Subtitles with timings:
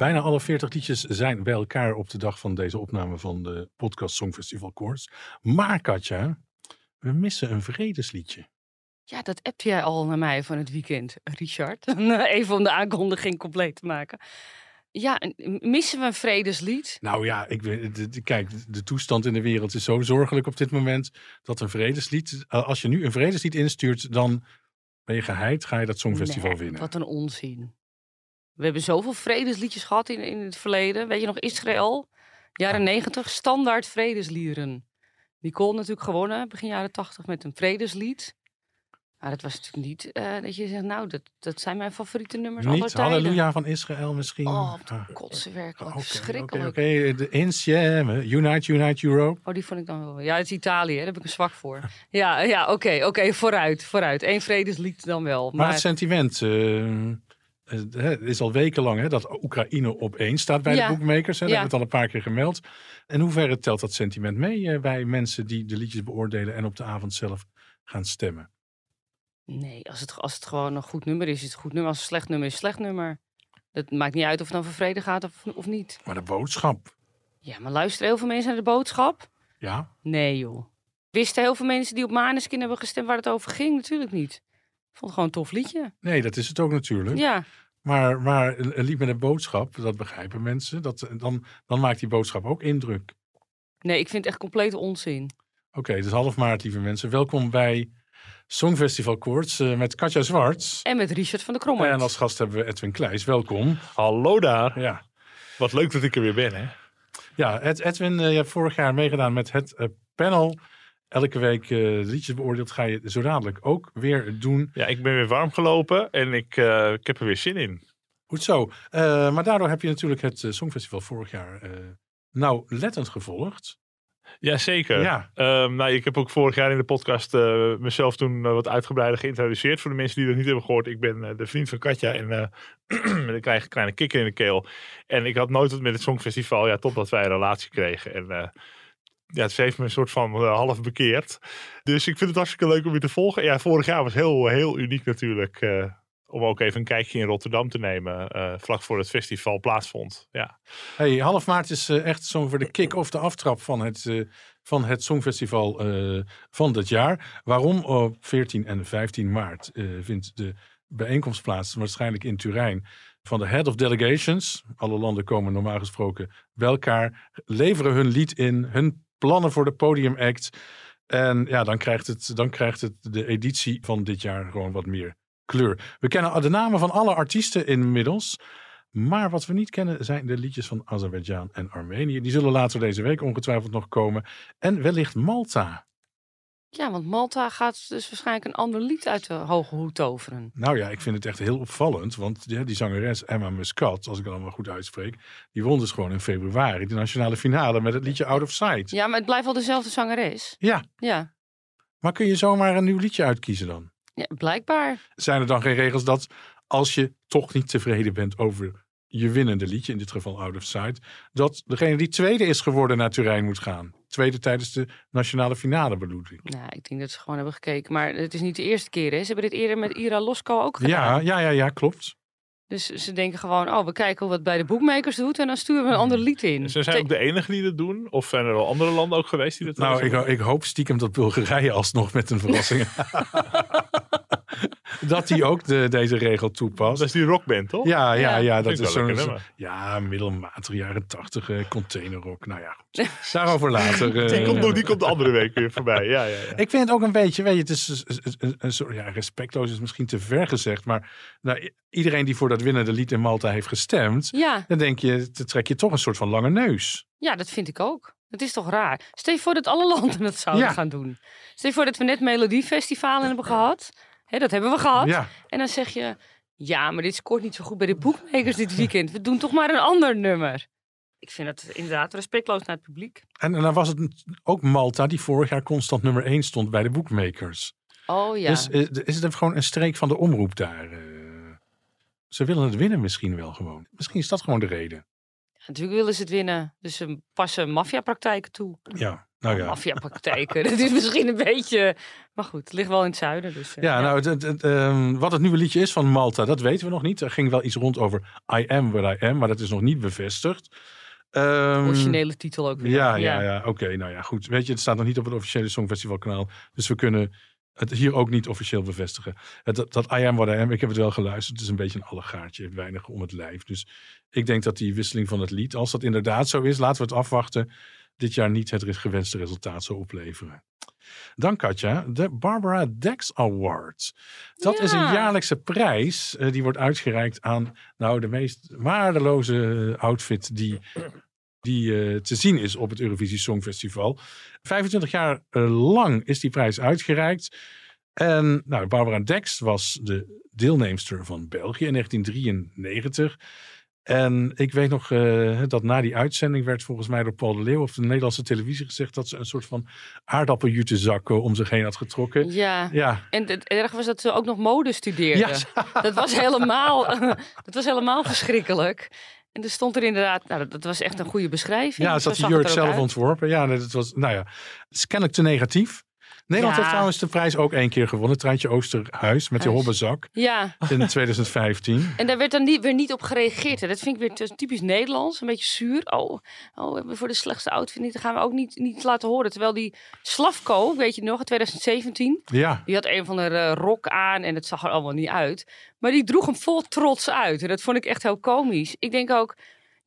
[0.00, 3.70] Bijna alle 40 liedjes zijn bij elkaar op de dag van deze opname van de
[3.76, 5.10] podcast Songfestival Koorts.
[5.40, 6.38] Maar Katja,
[6.98, 8.48] we missen een vredesliedje.
[9.04, 11.86] Ja, dat appte jij al naar mij van het weekend, Richard.
[12.38, 14.18] Even om de aankondiging compleet te maken.
[14.90, 16.98] Ja, en missen we een vredeslied?
[17.00, 20.70] Nou ja, ik, weet- kijk, de toestand in de wereld is zo zorgelijk op dit
[20.70, 21.10] moment
[21.42, 24.44] dat een vredeslied, eh, als je nu een vredeslied instuurt, dan
[25.04, 26.80] ben je geheid, ga je dat Songfestival Nee, winnen.
[26.80, 27.78] Wat een onzin.
[28.60, 31.08] We hebben zoveel vredesliedjes gehad in, in het verleden.
[31.08, 32.08] Weet je nog, Israël,
[32.52, 34.84] jaren negentig, standaard vredesliederen.
[35.38, 38.36] Nicole natuurlijk gewonnen, begin jaren tachtig, met een vredeslied.
[39.18, 42.36] Maar het was natuurlijk niet eh, dat je zegt, nou, dat, dat zijn mijn favoriete
[42.38, 43.12] nummers aller Niet tijden.
[43.12, 44.46] Halleluja van Israël misschien.
[44.46, 45.90] Oh, Ah, wat kotsen werkelijk.
[45.90, 46.68] oké, oké, Verschrikkelijk.
[46.68, 49.40] Oké, de Insieme, Unite, Unite Europe.
[49.44, 50.20] Oh, die vond ik dan wel.
[50.20, 51.80] Ja, het is Italië, daar heb ik een zwak voor.
[52.10, 54.22] Ja, ja oké, oké, vooruit, vooruit.
[54.22, 55.46] Eén vredeslied dan wel.
[55.46, 57.16] Maar, Maar, het sentiment eh, eh,
[57.70, 60.88] het is al wekenlang hè, dat Oekraïne op één staat bij Ja.
[60.88, 61.40] de boekmakers.
[61.40, 61.60] Hè, dat Ja.
[61.60, 62.60] hebben we het al een paar keer gemeld.
[63.06, 66.76] En hoeverre telt dat sentiment mee eh, bij mensen die de liedjes beoordelen en op
[66.76, 67.44] de avond zelf
[67.84, 68.50] gaan stemmen?
[69.44, 71.88] nee, als het, als het gewoon een goed nummer is, is het een goed nummer.
[71.90, 73.18] Als het een slecht nummer is, het een slecht nummer.
[73.72, 75.98] Het maakt niet uit of het dan voor vrede gaat of, of niet.
[76.04, 76.96] Maar de boodschap,
[77.38, 79.28] Ja, maar luisteren heel veel mensen naar de boodschap?
[79.58, 79.88] ja.
[80.02, 80.64] Nee, joh.
[81.10, 83.76] Wisten heel veel mensen die op Maneskin hebben gestemd waar het over ging?
[83.76, 84.42] Natuurlijk niet.
[85.00, 85.92] Vond het gewoon een tof liedje.
[86.00, 87.18] Nee, dat is het ook natuurlijk.
[87.18, 87.44] Ja,
[87.82, 90.82] Maar, maar een lied met een boodschap, dat begrijpen mensen.
[90.82, 93.12] Dat, dan, dan maakt die boodschap ook indruk.
[93.80, 95.30] nee, ik vind het echt complete onzin.
[95.72, 97.10] Oké, is half maart, lieve mensen.
[97.10, 97.90] Welkom bij
[98.46, 100.82] Songfestival Koorts eh, met Katja Zwarts.
[100.82, 101.90] En met Richard van de Krommert.
[101.92, 103.24] En als gast hebben we Edwin Kleijs.
[103.24, 103.78] Welkom.
[103.94, 104.80] Hallo daar.
[104.80, 105.02] Ja,
[105.58, 106.64] Wat leuk dat ik er weer ben, hè?
[107.36, 110.58] ja Ed, Edwin, eh, je hebt vorig jaar meegedaan met het eh, panel.
[111.10, 112.70] Elke week de liedjes beoordeeld.
[112.70, 114.70] Ga je zo dadelijk ook weer doen.
[114.74, 117.82] Ja, ik ben weer warm gelopen en ik, eh, ik heb er weer zin in.
[118.26, 118.70] Goed zo.
[118.90, 121.70] Eh, maar daardoor heb je natuurlijk het Songfestival vorig jaar eh
[122.30, 123.78] nauwlettend gevolgd.
[124.38, 125.00] Jazeker.
[125.00, 125.30] Ja.
[125.34, 127.32] Ehm, nou, ik heb ook vorig jaar in de podcast
[127.78, 129.80] mezelf toen wat uitgebreider geïntroduceerd.
[129.80, 130.86] Voor de mensen die dat niet hebben gehoord.
[130.86, 132.26] Ik ben de vriend van Katja en
[133.26, 134.66] met een kleine, kleine kikker in de keel.
[135.06, 136.68] En ik had nooit wat met het Songfestival.
[136.68, 138.14] Ja, totdat wij een relatie kregen.
[138.14, 138.52] En
[139.32, 141.38] ja, het heeft me een soort van eh, half bekeerd.
[141.82, 143.44] Dus ik vind het hartstikke leuk om je te volgen.
[143.44, 145.56] Ja, vorig jaar was heel, heel uniek natuurlijk.
[145.60, 145.84] eh,
[146.26, 148.28] om ook even een kijkje in Rotterdam te nemen.
[148.28, 150.28] eh, vlak voor het festival plaatsvond.
[150.30, 150.60] Ja.
[150.96, 154.26] Hey, half maart is echt zo voor de kick-off, de aftrap van het,
[154.62, 155.82] van het Songfestival
[156.50, 157.40] van dit jaar.
[157.44, 157.84] Waarom?
[157.84, 159.70] Op 14 en 15 maart
[160.00, 160.54] vindt de
[160.86, 162.86] bijeenkomst plaats, waarschijnlijk in Turijn,
[163.22, 164.64] van de Head of Delegations.
[164.76, 169.72] Alle landen komen normaal gesproken bij elkaar, leveren hun lied in, hun plannen voor de
[169.72, 170.58] podiumact.
[171.06, 174.86] En ja, dan krijgt, het, dan krijgt het de editie van dit jaar gewoon wat
[174.86, 175.14] meer
[175.44, 175.96] kleur.
[176.00, 178.38] We kennen de namen van alle artiesten inmiddels.
[178.90, 182.20] Maar wat we niet kennen zijn de liedjes van Azerbeidzjan en Armenië.
[182.20, 184.24] Die zullen later deze week ongetwijfeld nog komen.
[184.58, 185.86] En wellicht Malta.
[186.72, 190.50] Ja, want Malta gaat dus waarschijnlijk een ander lied uit de hoge hoed toveren.
[190.54, 192.16] Nou ja, ik vind het echt heel opvallend.
[192.16, 195.16] Want die, die zangeres Emma Muscat, als ik het allemaal goed uitspreek.
[195.52, 198.90] Die won dus gewoon in februari de nationale finale met het liedje Out of Sight.
[198.90, 200.56] Ja, maar het blijft wel dezelfde zangeres.
[200.58, 201.34] Ja, Ja,
[201.98, 203.90] maar kun je zomaar een nieuw liedje uitkiezen dan?
[204.14, 205.08] ja blijkbaar.
[205.14, 206.26] Zijn er dan geen regels dat
[206.66, 210.62] als je toch niet tevreden bent over je winnende liedje, in dit geval Out of
[210.62, 211.00] Sight,
[211.32, 213.94] dat degene die tweede is geworden naar Turijn moet gaan?
[214.10, 216.40] Tweede tijdens de nationale finale bedoel ik.
[216.42, 217.92] Nou, ik denk dat ze gewoon hebben gekeken.
[217.92, 219.10] Maar het is niet de eerste keer.
[219.10, 219.20] Hè.
[219.20, 220.90] Ze hebben dit eerder met Ira Losko ook gedaan.
[220.90, 222.18] Ja, ja, ja, ja, klopt.
[222.66, 225.38] Dus ze denken gewoon, oh, we kijken wat bij de boekmakers doet.
[225.38, 226.70] En dan sturen we een ander lied in.
[226.70, 228.06] Ze zijn ook de enige die dat doen?
[228.10, 230.64] Of zijn er al andere landen ook geweest die dat Nou, hebben ik, ik hoop
[230.64, 232.86] stiekem dat Bulgarije alsnog met een verrassing.
[235.00, 236.98] dat die ook de, deze regel toepast.
[236.98, 237.86] Dat is die rockband, toch?
[237.86, 238.36] Ja, ja, Ja.
[238.36, 239.16] ja, dat is zo'n.
[239.16, 242.46] zo- ja, middelmatig jaren tachtig eh, containerrock.
[242.46, 243.10] Nou ja, goed.
[243.32, 244.22] daarover later.
[244.24, 244.28] eh.
[244.28, 246.04] Die, komt, nog- die komt de andere week weer voorbij.
[246.04, 246.56] Ja, ja, ja.
[246.56, 249.08] Ik vind het ook een beetje, weet je, het is een, een, een soort, ja,
[249.08, 251.10] respectloos is misschien te ver gezegd, maar
[251.40, 255.28] nou, iedereen die voor dat winnende lied in Malta heeft gestemd, Ja, dan denk je,
[255.32, 257.06] dan trek je toch een soort van lange neus.
[257.18, 258.18] ja, dat vind ik ook.
[258.30, 259.00] Het is toch raar.
[259.12, 260.72] Stel je voor dat alle landen dat zouden Ja.
[260.72, 261.18] gaan doen.
[261.54, 263.90] Stel je voor dat we net Melodiefestival hebben gehad.
[264.30, 265.06] Hè, dat hebben we gehad.
[265.08, 266.16] Ja, En dan zeg je,
[266.54, 269.10] ja, maar dit scoort niet zo goed bij de boekmakers dit weekend.
[269.10, 270.66] We doen toch maar een ander nummer.
[271.18, 273.24] Ik vind het inderdaad respectloos naar het publiek.
[273.38, 276.82] en, en dan was het ook Malta die vorig jaar constant nummer 1 stond bij
[276.82, 277.72] de bookmakers.
[278.06, 278.48] Oh ja.
[278.50, 280.92] Dus eh, is het gewoon een streek van de omroep daar?
[280.92, 280.98] eh?
[282.28, 283.86] ze willen het winnen misschien wel gewoon.
[283.90, 285.06] Misschien is dat gewoon de reden.
[285.66, 286.74] Natuurlijk willen ze het winnen.
[286.80, 288.78] Dus ze passen maffiapraktijken toe.
[288.82, 289.66] Ja, nou ja.
[289.66, 291.96] Maffiapraktijken, dat is misschien een beetje...
[292.34, 293.52] Maar goed, het ligt wel in het zuiden.
[293.54, 296.44] Dus, eh, Ja, nou, het, het- het, ehm, wat het nieuwe liedje is van Malta,
[296.44, 297.20] dat weten we nog niet.
[297.20, 299.80] Er ging wel iets rond over I am what I am, maar dat is nog
[299.80, 300.76] niet bevestigd.
[301.30, 302.90] Ehm, Originele titel ook weer.
[302.92, 303.62] Ja, ja, ja.
[303.64, 304.46] Oké, nou ja, goed.
[304.46, 306.48] Weet je, het staat nog niet op het officiële Songfestivalkanaal.
[306.72, 307.32] Dus we kunnen
[307.74, 309.34] het hier ook niet officieel bevestigen.
[309.62, 311.56] Het, dat, dat I am what I am, ik heb het wel geluisterd.
[311.56, 313.64] Het is een beetje een allegaartje, weinig om het lijf.
[313.64, 313.86] Dus
[314.30, 317.02] ik denk dat die wisseling van het lied, als dat inderdaad zo is, laten we
[317.02, 317.70] het afwachten,
[318.20, 320.62] dit jaar niet het gewenste resultaat zou opleveren.
[321.34, 324.14] Dan Katja, de Barbara Dex Award.
[324.54, 325.12] Dat is een Ja.
[325.12, 326.36] jaarlijkse prijs.
[326.36, 330.78] eh, die wordt uitgereikt aan nou, de meest waardeloze outfit die
[331.60, 334.18] die eh, te zien is op het Eurovisie Songfestival.
[334.62, 337.56] 25 jaar eh, lang is die prijs uitgereikt.
[338.12, 343.38] En nou, Barbara Dex was de deelnemster van België in 1993.
[344.10, 347.62] En ik weet nog eh, dat na die uitzending werd volgens mij door Paul de
[347.62, 349.86] Leeuw op de Nederlandse televisie gezegd dat ze een soort van
[350.24, 352.50] aardappeljutezakken om zich heen had getrokken.
[352.52, 355.38] Ja, Ja, en het erg was dat ze ook nog mode studeerde.
[355.74, 357.04] ja, Dat was helemaal,
[357.66, 359.08] dat was helemaal verschrikkelijk.
[359.52, 362.08] En er stond er inderdaad, nou, dat, was echt een goede beschrijving.
[362.08, 362.98] ja ze had de jurk zelf uit.
[362.98, 363.48] ontworpen.
[363.48, 364.38] Ja, dat was, nou ja,
[364.88, 366.02] het is kennelijk te negatief.
[366.50, 366.80] Nederland Ja.
[366.80, 368.38] heeft trouwens de prijs ook één keer gewonnen.
[368.38, 369.82] Treintje Oosterhuis met die Huis.
[369.84, 372.14] hobbenzak Ja, in 2015.
[372.16, 373.80] en daar werd dan niet, weer niet op gereageerd.
[373.80, 373.88] hè.
[373.88, 375.40] Dat vind ik weer typisch Nederlands.
[375.40, 376.02] Een beetje zuur.
[376.04, 376.38] Oh,
[376.74, 378.12] oh we hebben voor de slechtste outfit niet.
[378.12, 379.50] Dat gaan we ook niet, niet laten horen.
[379.50, 382.40] Terwijl die Slavko, weet je nog, in 2017.
[382.44, 385.28] Ja, Die had een van de eh, rok aan en het zag er allemaal niet
[385.28, 385.66] uit.
[385.98, 387.62] Maar die droeg hem vol trots uit.
[387.62, 388.96] En dat vond ik echt heel komisch.
[388.98, 389.56] Ik denk ook,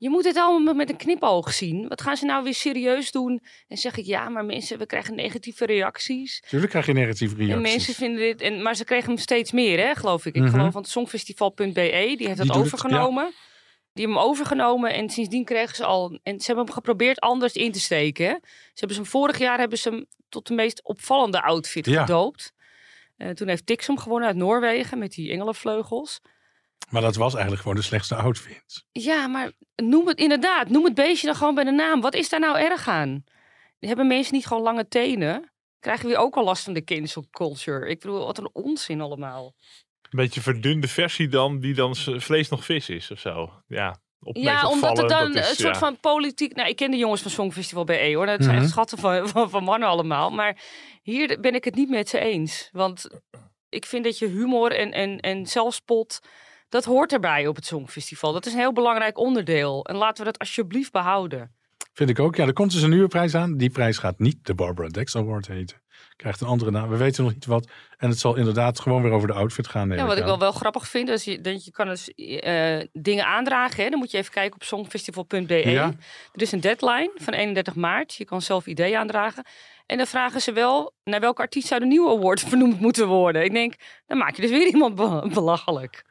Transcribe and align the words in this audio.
je 0.03 0.09
moet 0.09 0.25
het 0.25 0.37
allemaal 0.37 0.73
met 0.73 0.89
een 0.89 0.95
knipoog 0.97 1.53
zien. 1.53 1.87
Wat 1.87 2.01
gaan 2.01 2.17
ze 2.17 2.25
nou 2.25 2.43
weer 2.43 2.53
serieus 2.53 3.11
doen? 3.11 3.41
En 3.67 3.77
zeg 3.77 3.97
ik, 3.97 4.05
ja, 4.05 4.29
maar 4.29 4.45
mensen, 4.45 4.77
we 4.77 4.85
krijgen 4.85 5.15
negatieve 5.15 5.65
reacties. 5.65 6.39
natuurlijk 6.41 6.71
krijg 6.71 6.85
je 6.85 6.93
negatieve 6.93 7.35
En 7.35 7.47
mensen 7.47 7.63
reacties. 7.69 7.95
vinden 7.95 8.19
dit, 8.21 8.41
en, 8.41 8.61
maar 8.61 8.75
ze 8.75 8.83
kregen 8.83 9.07
hem 9.07 9.17
steeds 9.17 9.51
meer, 9.51 9.79
hè, 9.87 9.95
geloof 9.95 10.25
ik. 10.25 10.35
Ik 10.35 10.41
Mhm. 10.41 10.51
geloof, 10.51 10.73
want 10.73 10.87
songfestival.be, 10.87 11.71
die 12.17 12.27
heeft 12.27 12.37
dat 12.37 12.47
het, 12.47 12.55
overgenomen. 12.57 13.31
Die 13.93 14.03
hebben 14.05 14.21
hem 14.21 14.31
overgenomen 14.31 14.93
en 14.93 15.09
sindsdien 15.09 15.45
kregen 15.45 15.75
ze 15.75 15.85
al... 15.85 16.19
En 16.23 16.39
ze 16.39 16.45
hebben 16.45 16.65
hem 16.65 16.73
geprobeerd 16.73 17.19
anders 17.19 17.53
in 17.53 17.71
te 17.71 17.79
steken. 17.79 18.25
hè. 18.25 18.31
Ze 18.41 18.69
hebben 18.73 18.95
ze 18.95 19.01
hem, 19.01 19.11
vorig 19.11 19.37
jaar 19.37 19.59
hebben 19.59 19.77
ze 19.77 19.89
hem 19.89 20.05
tot 20.29 20.47
de 20.47 20.53
meest 20.53 20.83
opvallende 20.83 21.41
outfit 21.41 21.85
Ja. 21.85 22.01
gedoopt. 22.05 22.53
Eh, 23.17 23.29
toen 23.29 23.47
heeft 23.47 23.65
Tix 23.65 23.87
hem 23.87 23.97
gewonnen 23.97 24.27
uit 24.27 24.37
Noorwegen 24.37 24.97
met 24.97 25.11
die 25.11 25.31
engelenvleugels. 25.31 26.19
Maar 26.89 27.01
dat 27.01 27.15
was 27.15 27.33
eigenlijk 27.33 27.61
gewoon 27.61 27.77
de 27.77 27.83
slechtste 27.83 28.15
outfit. 28.15 28.85
Ja, 28.91 29.27
maar 29.27 29.51
noem 29.75 30.07
het 30.07 30.17
inderdaad. 30.17 30.69
Noem 30.69 30.83
het 30.83 30.93
beestje 30.93 31.27
dan 31.27 31.35
gewoon 31.35 31.55
bij 31.55 31.63
de 31.63 31.71
naam. 31.71 32.01
Wat 32.01 32.13
is 32.13 32.29
daar 32.29 32.39
nou 32.39 32.59
erg 32.59 32.87
aan? 32.87 33.23
Hebben 33.79 34.07
mensen 34.07 34.33
niet 34.33 34.45
gewoon 34.45 34.63
lange 34.63 34.87
tenen? 34.87 35.51
Krijgen 35.79 36.09
we 36.09 36.17
ook 36.17 36.35
al 36.35 36.43
last 36.43 36.63
van 36.63 36.73
de 36.73 36.83
cancel 36.83 37.25
culture? 37.31 37.89
Ik 37.89 37.99
bedoel, 37.99 38.25
wat 38.25 38.37
een 38.37 38.49
onzin 38.53 39.01
allemaal. 39.01 39.55
Een 40.01 40.19
beetje 40.19 40.41
verdunde 40.41 40.87
versie 40.87 41.27
dan, 41.27 41.59
die 41.59 41.73
dan 41.73 41.95
vlees 41.95 42.49
nog 42.49 42.65
vis 42.65 42.89
is 42.89 43.11
of 43.11 43.19
zo. 43.19 43.51
Ja, 43.67 44.01
Ja, 44.31 44.67
omdat 44.67 44.97
het 44.97 45.09
dan 45.09 45.35
is, 45.35 45.49
een 45.49 45.55
soort 45.55 45.73
ja. 45.73 45.79
van 45.79 45.99
politiek... 45.99 46.55
Nou, 46.55 46.69
ik 46.69 46.75
ken 46.75 46.91
de 46.91 46.97
jongens 46.97 47.21
van 47.21 47.31
Songfestival 47.31 47.83
BE 47.83 48.13
hoor. 48.15 48.25
Dat 48.25 48.43
zijn 48.43 48.57
echt 48.57 48.69
schatten 48.69 48.97
van, 48.97 49.29
van, 49.29 49.49
van 49.49 49.63
mannen 49.63 49.89
allemaal. 49.89 50.29
Maar 50.29 50.61
hier 51.01 51.39
ben 51.39 51.55
ik 51.55 51.63
het 51.63 51.75
niet 51.75 51.89
met 51.89 52.09
ze 52.09 52.19
eens. 52.19 52.69
Want 52.71 53.07
ik 53.69 53.85
vind 53.85 54.03
dat 54.03 54.17
je 54.17 54.27
humor 54.27 54.71
en, 54.71 54.91
en, 54.91 55.19
en 55.19 55.45
zelfspot... 55.45 56.19
Dat 56.73 56.85
hoort 56.85 57.13
erbij 57.13 57.47
op 57.47 57.55
het 57.55 57.65
Songfestival. 57.65 58.33
Dat 58.33 58.45
is 58.45 58.53
een 58.53 58.59
heel 58.59 58.73
belangrijk 58.73 59.17
onderdeel. 59.17 59.85
En 59.85 59.95
laten 59.95 60.25
we 60.25 60.31
dat 60.31 60.39
alsjeblieft 60.39 60.91
behouden. 60.91 61.51
Vind 61.93 62.09
ik 62.09 62.19
ook. 62.19 62.35
Ja, 62.35 62.45
er 62.45 62.53
komt 62.53 62.71
dus 62.71 62.81
een 62.81 62.89
nieuwe 62.89 63.07
prijs 63.07 63.35
aan. 63.35 63.57
Die 63.57 63.69
prijs 63.69 63.97
gaat 63.97 64.19
niet 64.19 64.45
de 64.45 64.53
Barbara 64.53 64.87
Dex 64.87 65.15
Award 65.15 65.47
heten. 65.47 65.81
Krijgt 66.15 66.41
een 66.41 66.47
andere 66.47 66.71
naam. 66.71 66.89
We 66.89 66.97
weten 66.97 67.23
nog 67.23 67.33
niet 67.33 67.45
wat. 67.45 67.69
En 67.97 68.09
het 68.09 68.19
zal 68.19 68.35
inderdaad 68.35 68.79
gewoon 68.79 69.01
weer 69.01 69.11
over 69.11 69.27
de 69.27 69.33
outfit 69.33 69.67
gaan. 69.67 69.89
Ja, 69.89 70.05
wat 70.05 70.17
ik 70.17 70.23
wel 70.23 70.39
wel 70.39 70.51
grappig 70.51 70.87
vind, 70.87 71.09
is 71.09 71.23
je, 71.23 71.41
dat 71.41 71.65
je 71.65 71.71
kan 71.71 71.87
dus 71.87 72.13
eh, 72.13 72.79
dingen 72.91 73.25
aandragen. 73.25 73.83
Hè? 73.83 73.89
Dan 73.89 73.99
moet 73.99 74.11
je 74.11 74.17
even 74.17 74.31
kijken 74.31 74.55
op 74.55 74.63
songfestival.be. 74.63 75.69
Ja. 75.69 75.93
Er 76.31 76.41
is 76.41 76.51
een 76.51 76.61
deadline 76.61 77.11
van 77.15 77.33
31 77.33 77.75
maart. 77.75 78.13
Je 78.13 78.25
kan 78.25 78.41
zelf 78.41 78.65
ideeën 78.67 78.97
aandragen. 78.97 79.45
En 79.85 79.97
dan 79.97 80.07
vragen 80.07 80.41
ze 80.41 80.51
wel, 80.51 80.93
naar 81.03 81.19
welke 81.19 81.41
artiest 81.41 81.67
zou 81.67 81.79
de 81.79 81.85
nieuwe 81.85 82.09
award 82.09 82.39
vernoemd 82.49 82.79
moeten 82.79 83.07
worden? 83.07 83.43
Ik 83.43 83.53
denk, 83.53 83.73
dan 84.05 84.17
maak 84.17 84.35
je 84.35 84.41
dus 84.41 84.51
weer 84.51 84.67
iemand 84.67 84.95
be- 84.95 85.29
belachelijk. 85.33 86.03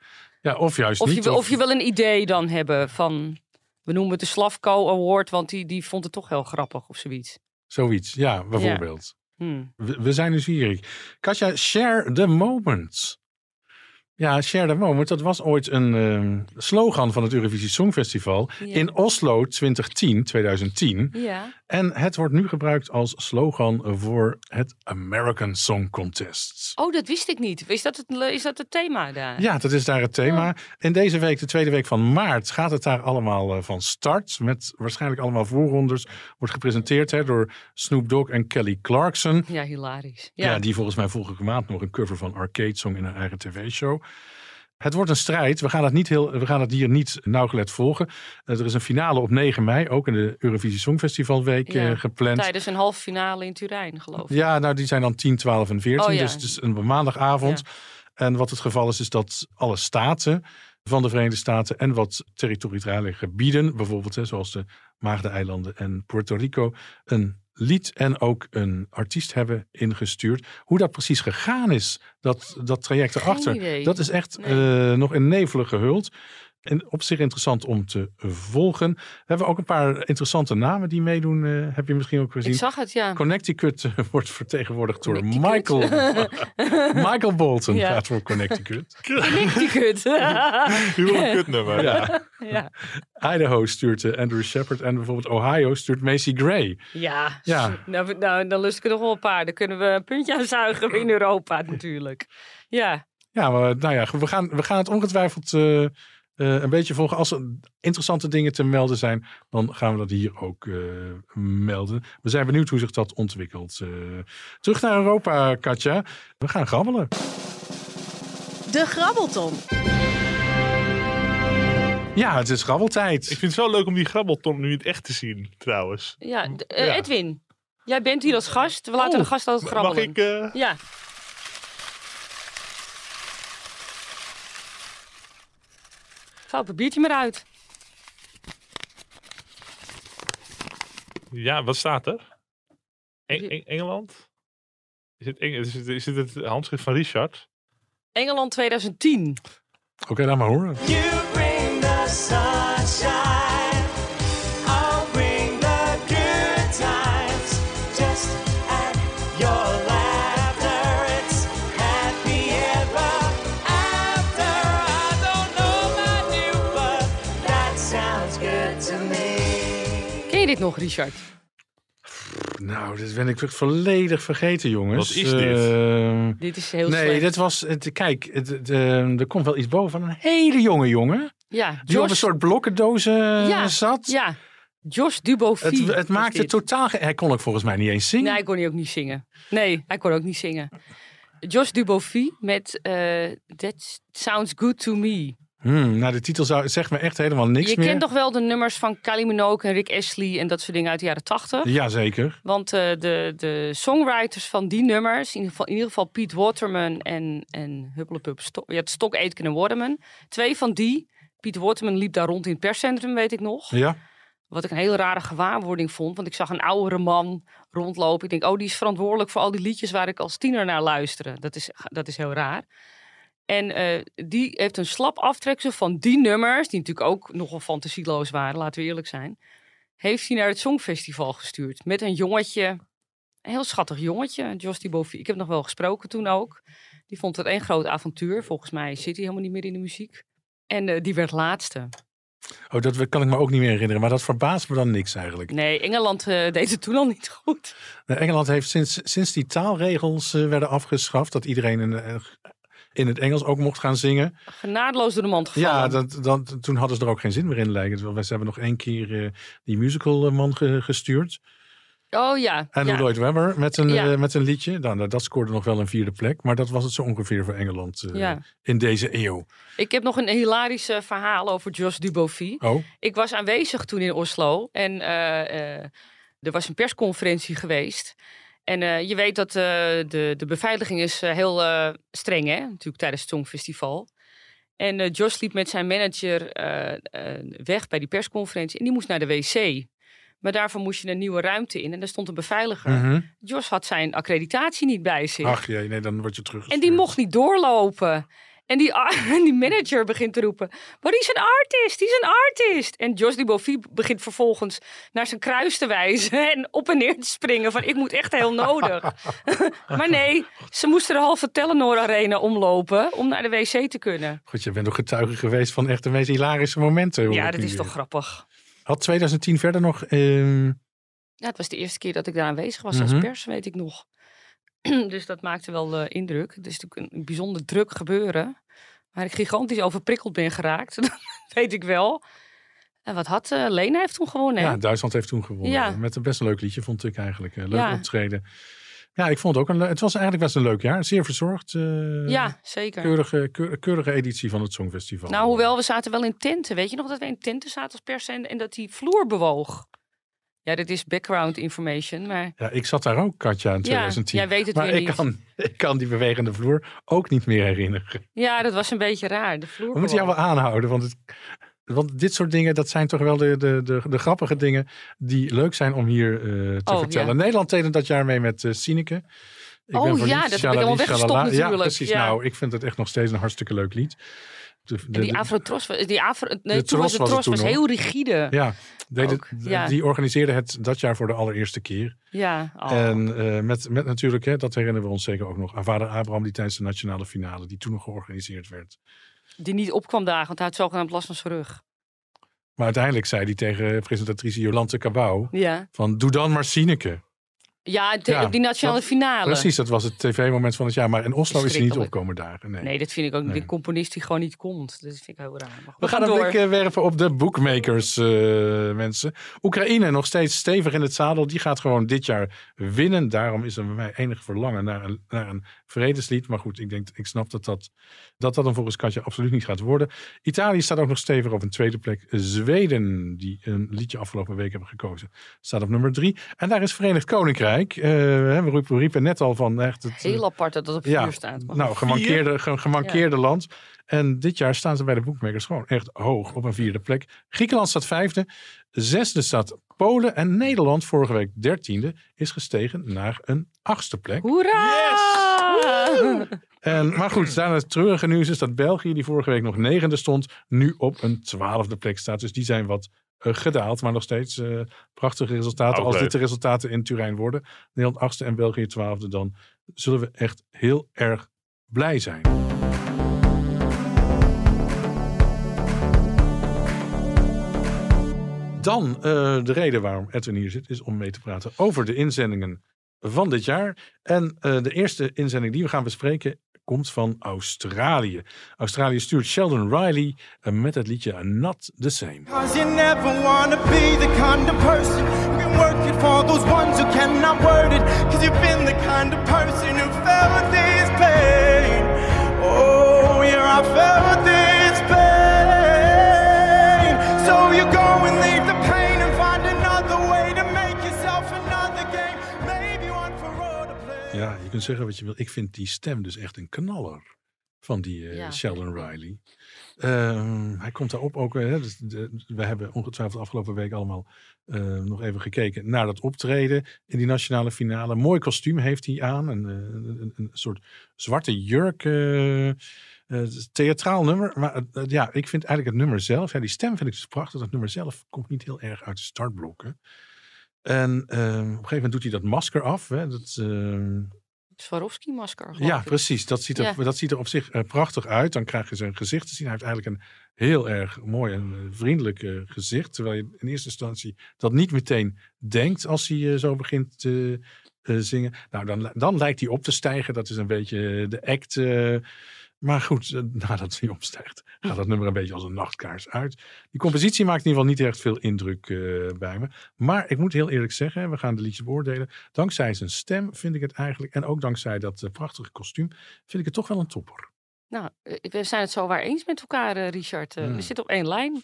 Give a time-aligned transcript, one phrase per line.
[0.42, 1.24] Ja, of juist Of je, niet.
[1.24, 3.38] wil- of je wil een idee dan hebben van,
[3.82, 6.96] we noemen het de Slavko Award, want die, die vond het toch heel grappig of
[6.96, 7.38] zoiets.
[7.66, 9.14] Zoiets, ja, bijvoorbeeld.
[9.36, 9.72] Hmm.
[9.76, 10.80] We, we zijn nieuwsgierig.
[11.20, 13.18] Katja, share the moment.
[14.22, 15.08] Ja, share the moment.
[15.08, 18.74] Dat was ooit een ehm, slogan van het Eurovisie Songfestival Ja.
[18.74, 21.08] in Oslo 2010, 2010.
[21.12, 21.52] Ja.
[21.66, 26.72] En het wordt nu gebruikt als slogan voor het American Song Contest.
[26.74, 27.64] Oh, dat wist ik niet.
[27.68, 29.40] Is dat het, is dat het thema daar?
[29.40, 30.56] Ja, dat is daar het thema.
[30.78, 34.38] In deze week, de tweede week van maart, gaat het daar allemaal eh, van start.
[34.40, 36.06] Met waarschijnlijk allemaal voorrondes.
[36.38, 39.44] Wordt gepresenteerd hè, door Snoop Dogg en Kelly Clarkson.
[39.46, 40.30] Ja, hilarisch.
[40.34, 40.58] Ja.
[40.58, 44.02] die volgens mij vorige maand nog een cover van Arcade Song in haar eigen tv-show.
[44.82, 45.60] Het wordt een strijd.
[45.60, 48.08] We gaan het, niet heel, we gaan het hier niet nauwgelet volgen.
[48.44, 51.98] Eh, er is een finale op 9 mei, ook in de Eurovisie Songfestivalweek Ja, eh,
[51.98, 52.38] gepland.
[52.38, 54.36] Tijdens een halve finale in Turijn, geloof ik.
[54.36, 56.06] Ja, nou die zijn dan 10, 12 en 14.
[56.06, 56.20] Oh, ja.
[56.20, 57.62] Dus het is een maandagavond.
[58.14, 60.44] En wat het geval is, is dat alle staten
[60.84, 64.64] van de Verenigde Staten en wat territoriale gebieden, bijvoorbeeld hè, zoals de
[64.98, 70.46] Maagdeneilanden en Puerto Rico, een lied en ook een artiest hebben ingestuurd.
[70.60, 74.90] Hoe dat precies gegaan is, dat, dat traject erachter, dat is echt Nee.
[74.90, 76.10] eh, nog in nevelen gehuld.
[76.62, 78.94] En op zich interessant om te volgen.
[78.94, 82.52] We hebben ook een paar interessante namen die meedoen, eh, heb je misschien ook gezien.
[82.52, 83.12] Ik zag het, ja.
[83.12, 85.24] Connecticut eh, wordt vertegenwoordigd door.
[85.24, 85.78] Michael,
[87.10, 87.74] Michael Bolton.
[87.74, 87.92] Ja.
[87.92, 88.96] Gaat voor Connecticut.
[89.08, 90.02] Connecticut.
[90.02, 91.82] Heel een kutnummer.
[91.82, 92.22] Ja.
[92.38, 92.70] ja.
[93.34, 96.78] Idaho stuurt eh, Andrew Shepard en bijvoorbeeld Ohio stuurt Macy Gray.
[96.92, 97.70] Ja, Ja.
[97.86, 99.44] Nou, nou, dan lust ik er nog wel een paar.
[99.44, 102.26] Dan kunnen we een puntje aan zuigen in Europa natuurlijk.
[102.68, 105.52] Ja, Ja, maar nou ja, we gaan, we gaan het ongetwijfeld
[106.46, 107.16] een beetje volgen.
[107.16, 107.40] Als er
[107.80, 110.74] interessante dingen te melden zijn, dan gaan we dat hier ook eh,
[111.42, 112.02] melden.
[112.22, 113.78] We zijn benieuwd hoe zich dat ontwikkelt.
[113.82, 113.88] Eh,
[114.60, 116.04] terug naar Europa, Katja.
[116.38, 117.08] We gaan grabbelen.
[118.70, 119.52] De Grabbelton.
[122.14, 123.22] Ja, het is grabbeltijd.
[123.30, 126.16] Ik vind het wel leuk om die grabbelton nu in het echt te zien, trouwens.
[126.18, 126.48] ja.
[126.66, 126.96] eh.
[126.96, 127.42] Edwin,
[127.84, 128.86] jij bent hier als gast.
[128.86, 130.08] We laten Oh, de gast altijd Mag grabbelen.
[130.10, 130.18] ik...
[130.18, 130.76] eh, Ja.
[136.52, 137.44] Vouw het papiertje maar uit.
[141.30, 142.38] Ja, wat staat er?
[143.26, 144.30] Eng- Eng- Engeland?
[145.16, 147.48] Is het, Eng- is, het, is het het handschrift van Richard?
[148.12, 149.36] Engeland 2010.
[150.08, 150.76] Oké, laat maar horen.
[170.42, 171.12] Je dit nog, Richard?
[172.62, 175.08] Nou, dit ben ik volledig vergeten, jongens.
[175.08, 175.58] Wat is dit?
[175.58, 177.20] Ehm, Dit is heel nee, slecht.
[177.20, 177.60] dit was.
[177.60, 181.34] Het, kijk, het, het, eh, er komt wel iets boven van een hele jonge jongen.
[181.48, 183.12] Ja, Die op een soort blokkendozen
[183.48, 184.06] Ja, zat.
[184.06, 184.34] ja,
[184.88, 185.86] Josh Dubovier.
[185.86, 186.48] Het, het maakte dit.
[186.48, 186.88] totaal.
[186.90, 188.24] Hij kon ook volgens mij niet eens zingen.
[188.24, 189.26] Nee, hij kon hij ook niet zingen.
[189.50, 190.68] Nee, hij kon ook niet zingen.
[191.40, 195.34] Josh Dubovier met eh That Sounds Good To Me.
[195.62, 197.86] Hmm, nou, de titel zou, zegt me echt helemaal niks Je meer.
[197.86, 200.90] kent toch wel de nummers van Kylie Minogue en Rick Astley en dat soort dingen
[200.90, 201.64] uit de jaren tachtig?
[201.64, 202.40] Jazeker.
[202.42, 206.32] Want eh, de, de songwriters van die nummers, in ieder geval, in ieder geval Piet
[206.32, 209.98] Waterman en, en Hupplepup, Stok, ja, Stok, Aitken en Waterman.
[210.28, 213.70] Twee van die, Piet Waterman liep daar rond in het perscentrum, weet ik nog.
[213.70, 213.96] Ja.
[214.48, 216.16] Wat ik een hele rare gewaarwording vond.
[216.16, 218.24] Want ik zag een oudere man rondlopen.
[218.24, 220.82] Ik denk, oh, die is verantwoordelijk voor al die liedjes waar ik als tiener naar
[220.82, 221.40] luisterde.
[221.40, 222.64] Dat is, dat is heel raar.
[223.44, 228.30] En eh, die heeft een slap aftreksel van die nummers, die natuurlijk ook nogal fantasieloos
[228.30, 229.38] waren, laten we eerlijk zijn.
[229.96, 231.84] Heeft hij naar het Songfestival gestuurd.
[231.84, 232.66] Met een jongetje,
[233.40, 235.20] een heel schattig jongetje, Jos Bovie.
[235.20, 236.62] Ik heb nog wel gesproken toen ook.
[237.06, 238.44] Die vond het één groot avontuur.
[238.44, 240.24] Volgens mij zit hij helemaal niet meer in de muziek.
[240.66, 241.88] En eh, die werd laatste.
[242.68, 244.00] Oh, dat kan ik me ook niet meer herinneren.
[244.00, 245.50] Maar dat verbaast me dan niks eigenlijk.
[245.50, 247.76] Nee, Engeland eh, deed het toen al niet goed.
[248.06, 251.32] Engeland heeft sinds, sinds die taalregels werden afgeschaft.
[251.32, 252.14] dat iedereen eh,
[252.92, 254.38] in het Engels ook mocht gaan zingen.
[254.44, 255.76] Genadeloos door de mand gevallen.
[255.76, 257.92] Ja, dat, dat, toen hadden ze er ook geen zin meer in wel.
[258.22, 259.30] Ze hebben nog één keer eh,
[259.64, 261.38] die musicalman ge- gestuurd.
[262.10, 262.66] Oh ja.
[262.70, 262.96] En ja.
[262.96, 264.12] Lloyd Webber met een, Ja.
[264.12, 264.78] eh, met een liedje.
[264.78, 266.42] Nou, nou, dat scoorde nog wel een vierde plek.
[266.42, 268.42] Maar dat was het zo ongeveer voor Engeland eh, Ja.
[268.62, 269.46] in deze eeuw.
[269.76, 272.56] Ik heb nog een hilarisch eh, verhaal over Jos Dubovier.
[272.60, 275.84] Oh, Ik was aanwezig toen in Oslo en eh, eh,
[276.40, 278.14] er was een persconferentie geweest.
[278.64, 279.54] En eh, je weet dat eh,
[280.08, 281.62] de, de beveiliging is eh, heel
[282.10, 282.60] streng, hè?
[282.60, 284.08] Natuurlijk tijdens het Songfestival.
[284.76, 286.50] En eh Jos liep met zijn manager
[287.64, 289.84] weg bij die persconferentie en die moest naar de wc.
[290.38, 292.90] Maar daarvoor moest je een nieuwe ruimte in en daar stond een beveiliger.
[292.90, 293.20] mhm.
[293.40, 295.46] Jos had zijn accreditatie niet bij zich.
[295.46, 296.68] ach jee, nee, dan word je terug.
[296.68, 298.26] En die mocht niet doorlopen.
[298.66, 298.92] En die,
[299.36, 300.68] en die manager begint te roepen:
[301.00, 302.94] Maar die is een artist, die is een artist.
[302.94, 304.78] En Jos die Bovie begint vervolgens
[305.12, 308.32] naar zijn kruis te wijzen en op en neer te springen: van ik moet echt
[308.32, 309.02] heel nodig.
[309.98, 314.40] maar nee, ze moesten de halve Telenor Arena omlopen om naar de wc te kunnen.
[314.44, 317.24] Goed, je bent nog getuige geweest van echt de meest hilarische momenten.
[317.24, 318.46] hoor Ja, dat is toch grappig.
[318.82, 320.04] Had 2010 verder nog...
[320.04, 323.20] ehm, Ja, het was de eerste keer dat ik daar aanwezig was als Mhm.
[323.20, 324.04] pers, weet ik nog.
[325.14, 326.54] dus dat maakte wel indruk.
[326.54, 328.56] Het is natuurlijk een bijzonder druk gebeuren.
[329.12, 330.94] Waar ik gigantisch overprikkeld ben geraakt.
[331.02, 331.12] dat
[331.54, 332.22] weet ik wel.
[333.02, 334.62] En wat had eh, Lena heeft toen gewonnen.
[334.62, 334.68] hè?
[334.68, 335.72] Ja, Duitsland heeft toen gewonnen.
[335.72, 335.90] Ja.
[335.96, 337.56] Met een best een leuk liedje, vond ik eigenlijk.
[337.56, 337.94] Eh, Leuk Ja.
[337.94, 338.44] optreden.
[339.14, 339.80] Ja, ik vond het ook een...
[339.80, 341.04] Het was eigenlijk best een leuk jaar.
[341.04, 341.74] Zeer verzorgd.
[341.74, 343.02] eh, Ja, zeker.
[343.02, 345.30] Keurige, keur- keurige editie van het Songfestival.
[345.30, 346.76] Nou, hoewel we zaten wel in tenten.
[346.76, 349.26] Weet je nog dat we in tenten zaten als pers en, en dat die vloer
[349.26, 349.86] bewoog?
[350.64, 354.38] Ja, dit is background information, maar Ja, ik zat daar ook, Katja, in ja, 2010.
[354.38, 355.14] jij weet het maar weer ik niet.
[355.16, 358.26] kan, ik kan die bewegende vloer ook niet meer herinneren.
[358.32, 359.58] Ja, dat was een beetje raar.
[359.58, 361.16] De vloer We moeten jou wel aanhouden, want, het,
[361.84, 364.86] want dit soort dingen, dat zijn toch wel de, de, de, de grappige dingen
[365.18, 367.26] die leuk zijn om hier eh, te Oh, vertellen.
[367.26, 367.32] ja.
[367.32, 369.22] Nederland tekent dat jaar mee met eh Sineke.
[369.86, 371.44] Ik Oh, ja, dat heb ik weggestopt shalala.
[371.44, 371.80] Ja, natuurlijk.
[371.82, 372.08] precies.
[372.08, 372.26] Ja.
[372.26, 374.16] Nou, ik vind het echt nog steeds een hartstikke leuk lied.
[374.84, 377.42] De, de- En die Afro-tros, was- die Afro, nee, De toen was het was het
[377.42, 377.70] Tros toen was nog.
[377.70, 378.46] heel rigide.
[378.50, 378.74] ja,
[379.14, 379.48] Ook,
[379.88, 382.16] die organiseerde het dat jaar voor de allereerste keer.
[382.30, 382.92] Ja, oh.
[382.92, 386.06] En eh, met, met natuurlijk, hè, dat herinneren we ons zeker ook nog, aan vader
[386.06, 388.98] Abraham, die tijdens de nationale finale, die toen nog georganiseerd werd.
[389.56, 391.82] die niet opkwam dagen, want hij had zogenaamd last van zijn rug.
[392.74, 397.20] Maar uiteindelijk zei hij tegen presentatrice Jolante Cabau, Ja, van doe dan maar Sineke.
[397.82, 399.44] Ja, te- Ja, op die nationale dat- finale.
[399.44, 401.10] Precies, dat was het tv-moment van het jaar.
[401.10, 402.70] Maar in Oslo is hij niet opkomen dagen.
[402.70, 402.82] Nee.
[402.82, 403.44] Nee, dat vind ik ook.
[403.44, 403.60] Nee.
[403.60, 405.02] De componist die gewoon niet komt.
[405.02, 405.94] Dat vind ik heel raar.
[405.98, 408.24] We gaan een blik eh, werpen op de bookmakers, eh,
[408.94, 409.32] mensen.
[409.62, 411.46] Oekraïne nog steeds stevig in het zadel.
[411.46, 413.28] Die gaat gewoon dit jaar winnen.
[413.28, 416.48] Daarom is er bij mij enig verlangen naar een, naar een vredeslied.
[416.48, 417.90] Maar goed, ik, denk, ik snap dat dat,
[418.38, 420.10] dat dat dan volgens Katja absoluut niet gaat worden.
[420.42, 422.26] Italië staat ook nog stevig op een tweede plek.
[422.30, 426.36] Zweden, die een liedje afgelopen week hebben gekozen, staat op nummer drie.
[426.56, 427.71] En daar is Verenigd Koninkrijk.
[427.78, 431.04] Eh, we riepen- we riepen net al van echt het, Heel apart dat dat op
[431.04, 431.62] ja, vier staat.
[431.66, 433.66] Maar nou, gemankeerde, ge- gemankeerde land.
[434.06, 437.44] En dit jaar staan ze bij de boekmakers gewoon echt hoog op een vierde plek.
[437.48, 438.46] Griekenland staat vijfde.
[438.90, 440.36] Zesde staat Polen.
[440.36, 444.42] En Nederland, vorige week dertiende, is gestegen naar een achtste plek.
[444.42, 444.90] Hoera!
[446.80, 450.16] En, maar goed, daarna het treurige nieuws is dat België, die vorige week nog negende
[450.16, 452.40] stond, nu op een twaalfde plek staat.
[452.40, 454.80] Dus die zijn wat eh, gedaald, maar nog steeds eh,
[455.14, 456.04] prachtige resultaten.
[456.04, 459.54] Als dit de resultaten in Turijn worden, Nederland achtste en België twaalfde, dan
[459.94, 461.48] zullen we echt heel erg
[461.86, 462.42] blij zijn.
[468.80, 469.22] Dan eh,
[469.64, 472.82] de reden waarom Edwin hier zit, is om mee te praten over de inzendingen
[473.20, 474.12] van dit jaar.
[474.22, 478.42] En eh, de eerste inzending die we gaan bespreken komt van Australië.
[478.76, 482.42] Australië stuurt Sheldon Riley eh, met het liedje Not the Same.
[482.48, 486.64] Cause you never wanna be the kind of person who can work it for those
[486.70, 488.02] ones who cannot word it.
[488.30, 492.02] Cause you've been the kind of person who felt this pain.
[492.62, 495.22] Oh, yeah, I felt this pain.
[497.46, 498.01] So you go
[504.42, 505.34] Ja, je kunt zeggen wat je wil.
[505.36, 507.36] Ik vind die stem dus echt een knaller
[507.80, 508.94] van die eh, Ja, Sheldon.
[508.94, 509.38] Riley.
[509.96, 511.56] Ehm, hij komt daarop ook.
[511.56, 514.26] eh, Hè, dus de- we hebben ongetwijfeld afgelopen week allemaal
[514.66, 518.14] eh, nog even gekeken naar dat optreden in die nationale finale.
[518.14, 519.48] Mooi kostuum heeft hij aan.
[519.48, 520.84] Een, een, een soort
[521.16, 522.04] zwarte jurk.
[522.04, 524.52] een theatraal nummer.
[524.58, 526.52] Maar ja, ik vind eigenlijk het nummer zelf.
[526.52, 527.60] Ja, die stem vind ik dus prachtig.
[527.60, 530.00] Het nummer zelf komt niet heel erg uit de startblokken.
[530.82, 533.08] En eh, op een gegeven moment doet hij dat masker af.
[533.08, 534.20] Hè, dat, ehm,
[534.76, 535.74] Swarovski-masker.
[535.74, 536.04] geloof ja, ik.
[536.04, 536.46] precies.
[536.46, 537.04] Dat ziet er, Ja.
[537.04, 538.52] dat ziet er op zich eh, prachtig uit.
[538.52, 539.66] Dan krijg je zijn gezicht te zien.
[539.68, 543.12] Hij heeft eigenlijk een heel erg mooi en eh, vriendelijk eh, gezicht.
[543.12, 547.60] Terwijl je in eerste instantie dat niet meteen denkt als hij eh, zo begint te
[548.02, 548.54] eh, zingen.
[548.70, 550.34] Nou, dan, dan lijkt hij op te stijgen.
[550.34, 551.74] Dat is een beetje eh, de act.
[552.82, 556.62] Maar goed, eh, nadat hij opstijgt, gaat dat nummer een beetje als een nachtkaars uit.
[556.90, 559.68] Die compositie maakt in ieder geval niet echt veel indruk eh, bij me.
[559.96, 562.30] Maar ik moet heel eerlijk zeggen, we gaan de liedjes beoordelen.
[562.52, 566.08] Dankzij zijn stem vind ik het eigenlijk, en ook dankzij dat eh, prachtige kostuum,
[566.46, 567.50] vind ik het toch wel een topper.
[567.88, 570.56] Nou, we zijn het zo waar eens met elkaar, Richard.
[570.56, 570.74] Eh, Hmm.
[570.74, 571.62] We zitten op één lijn.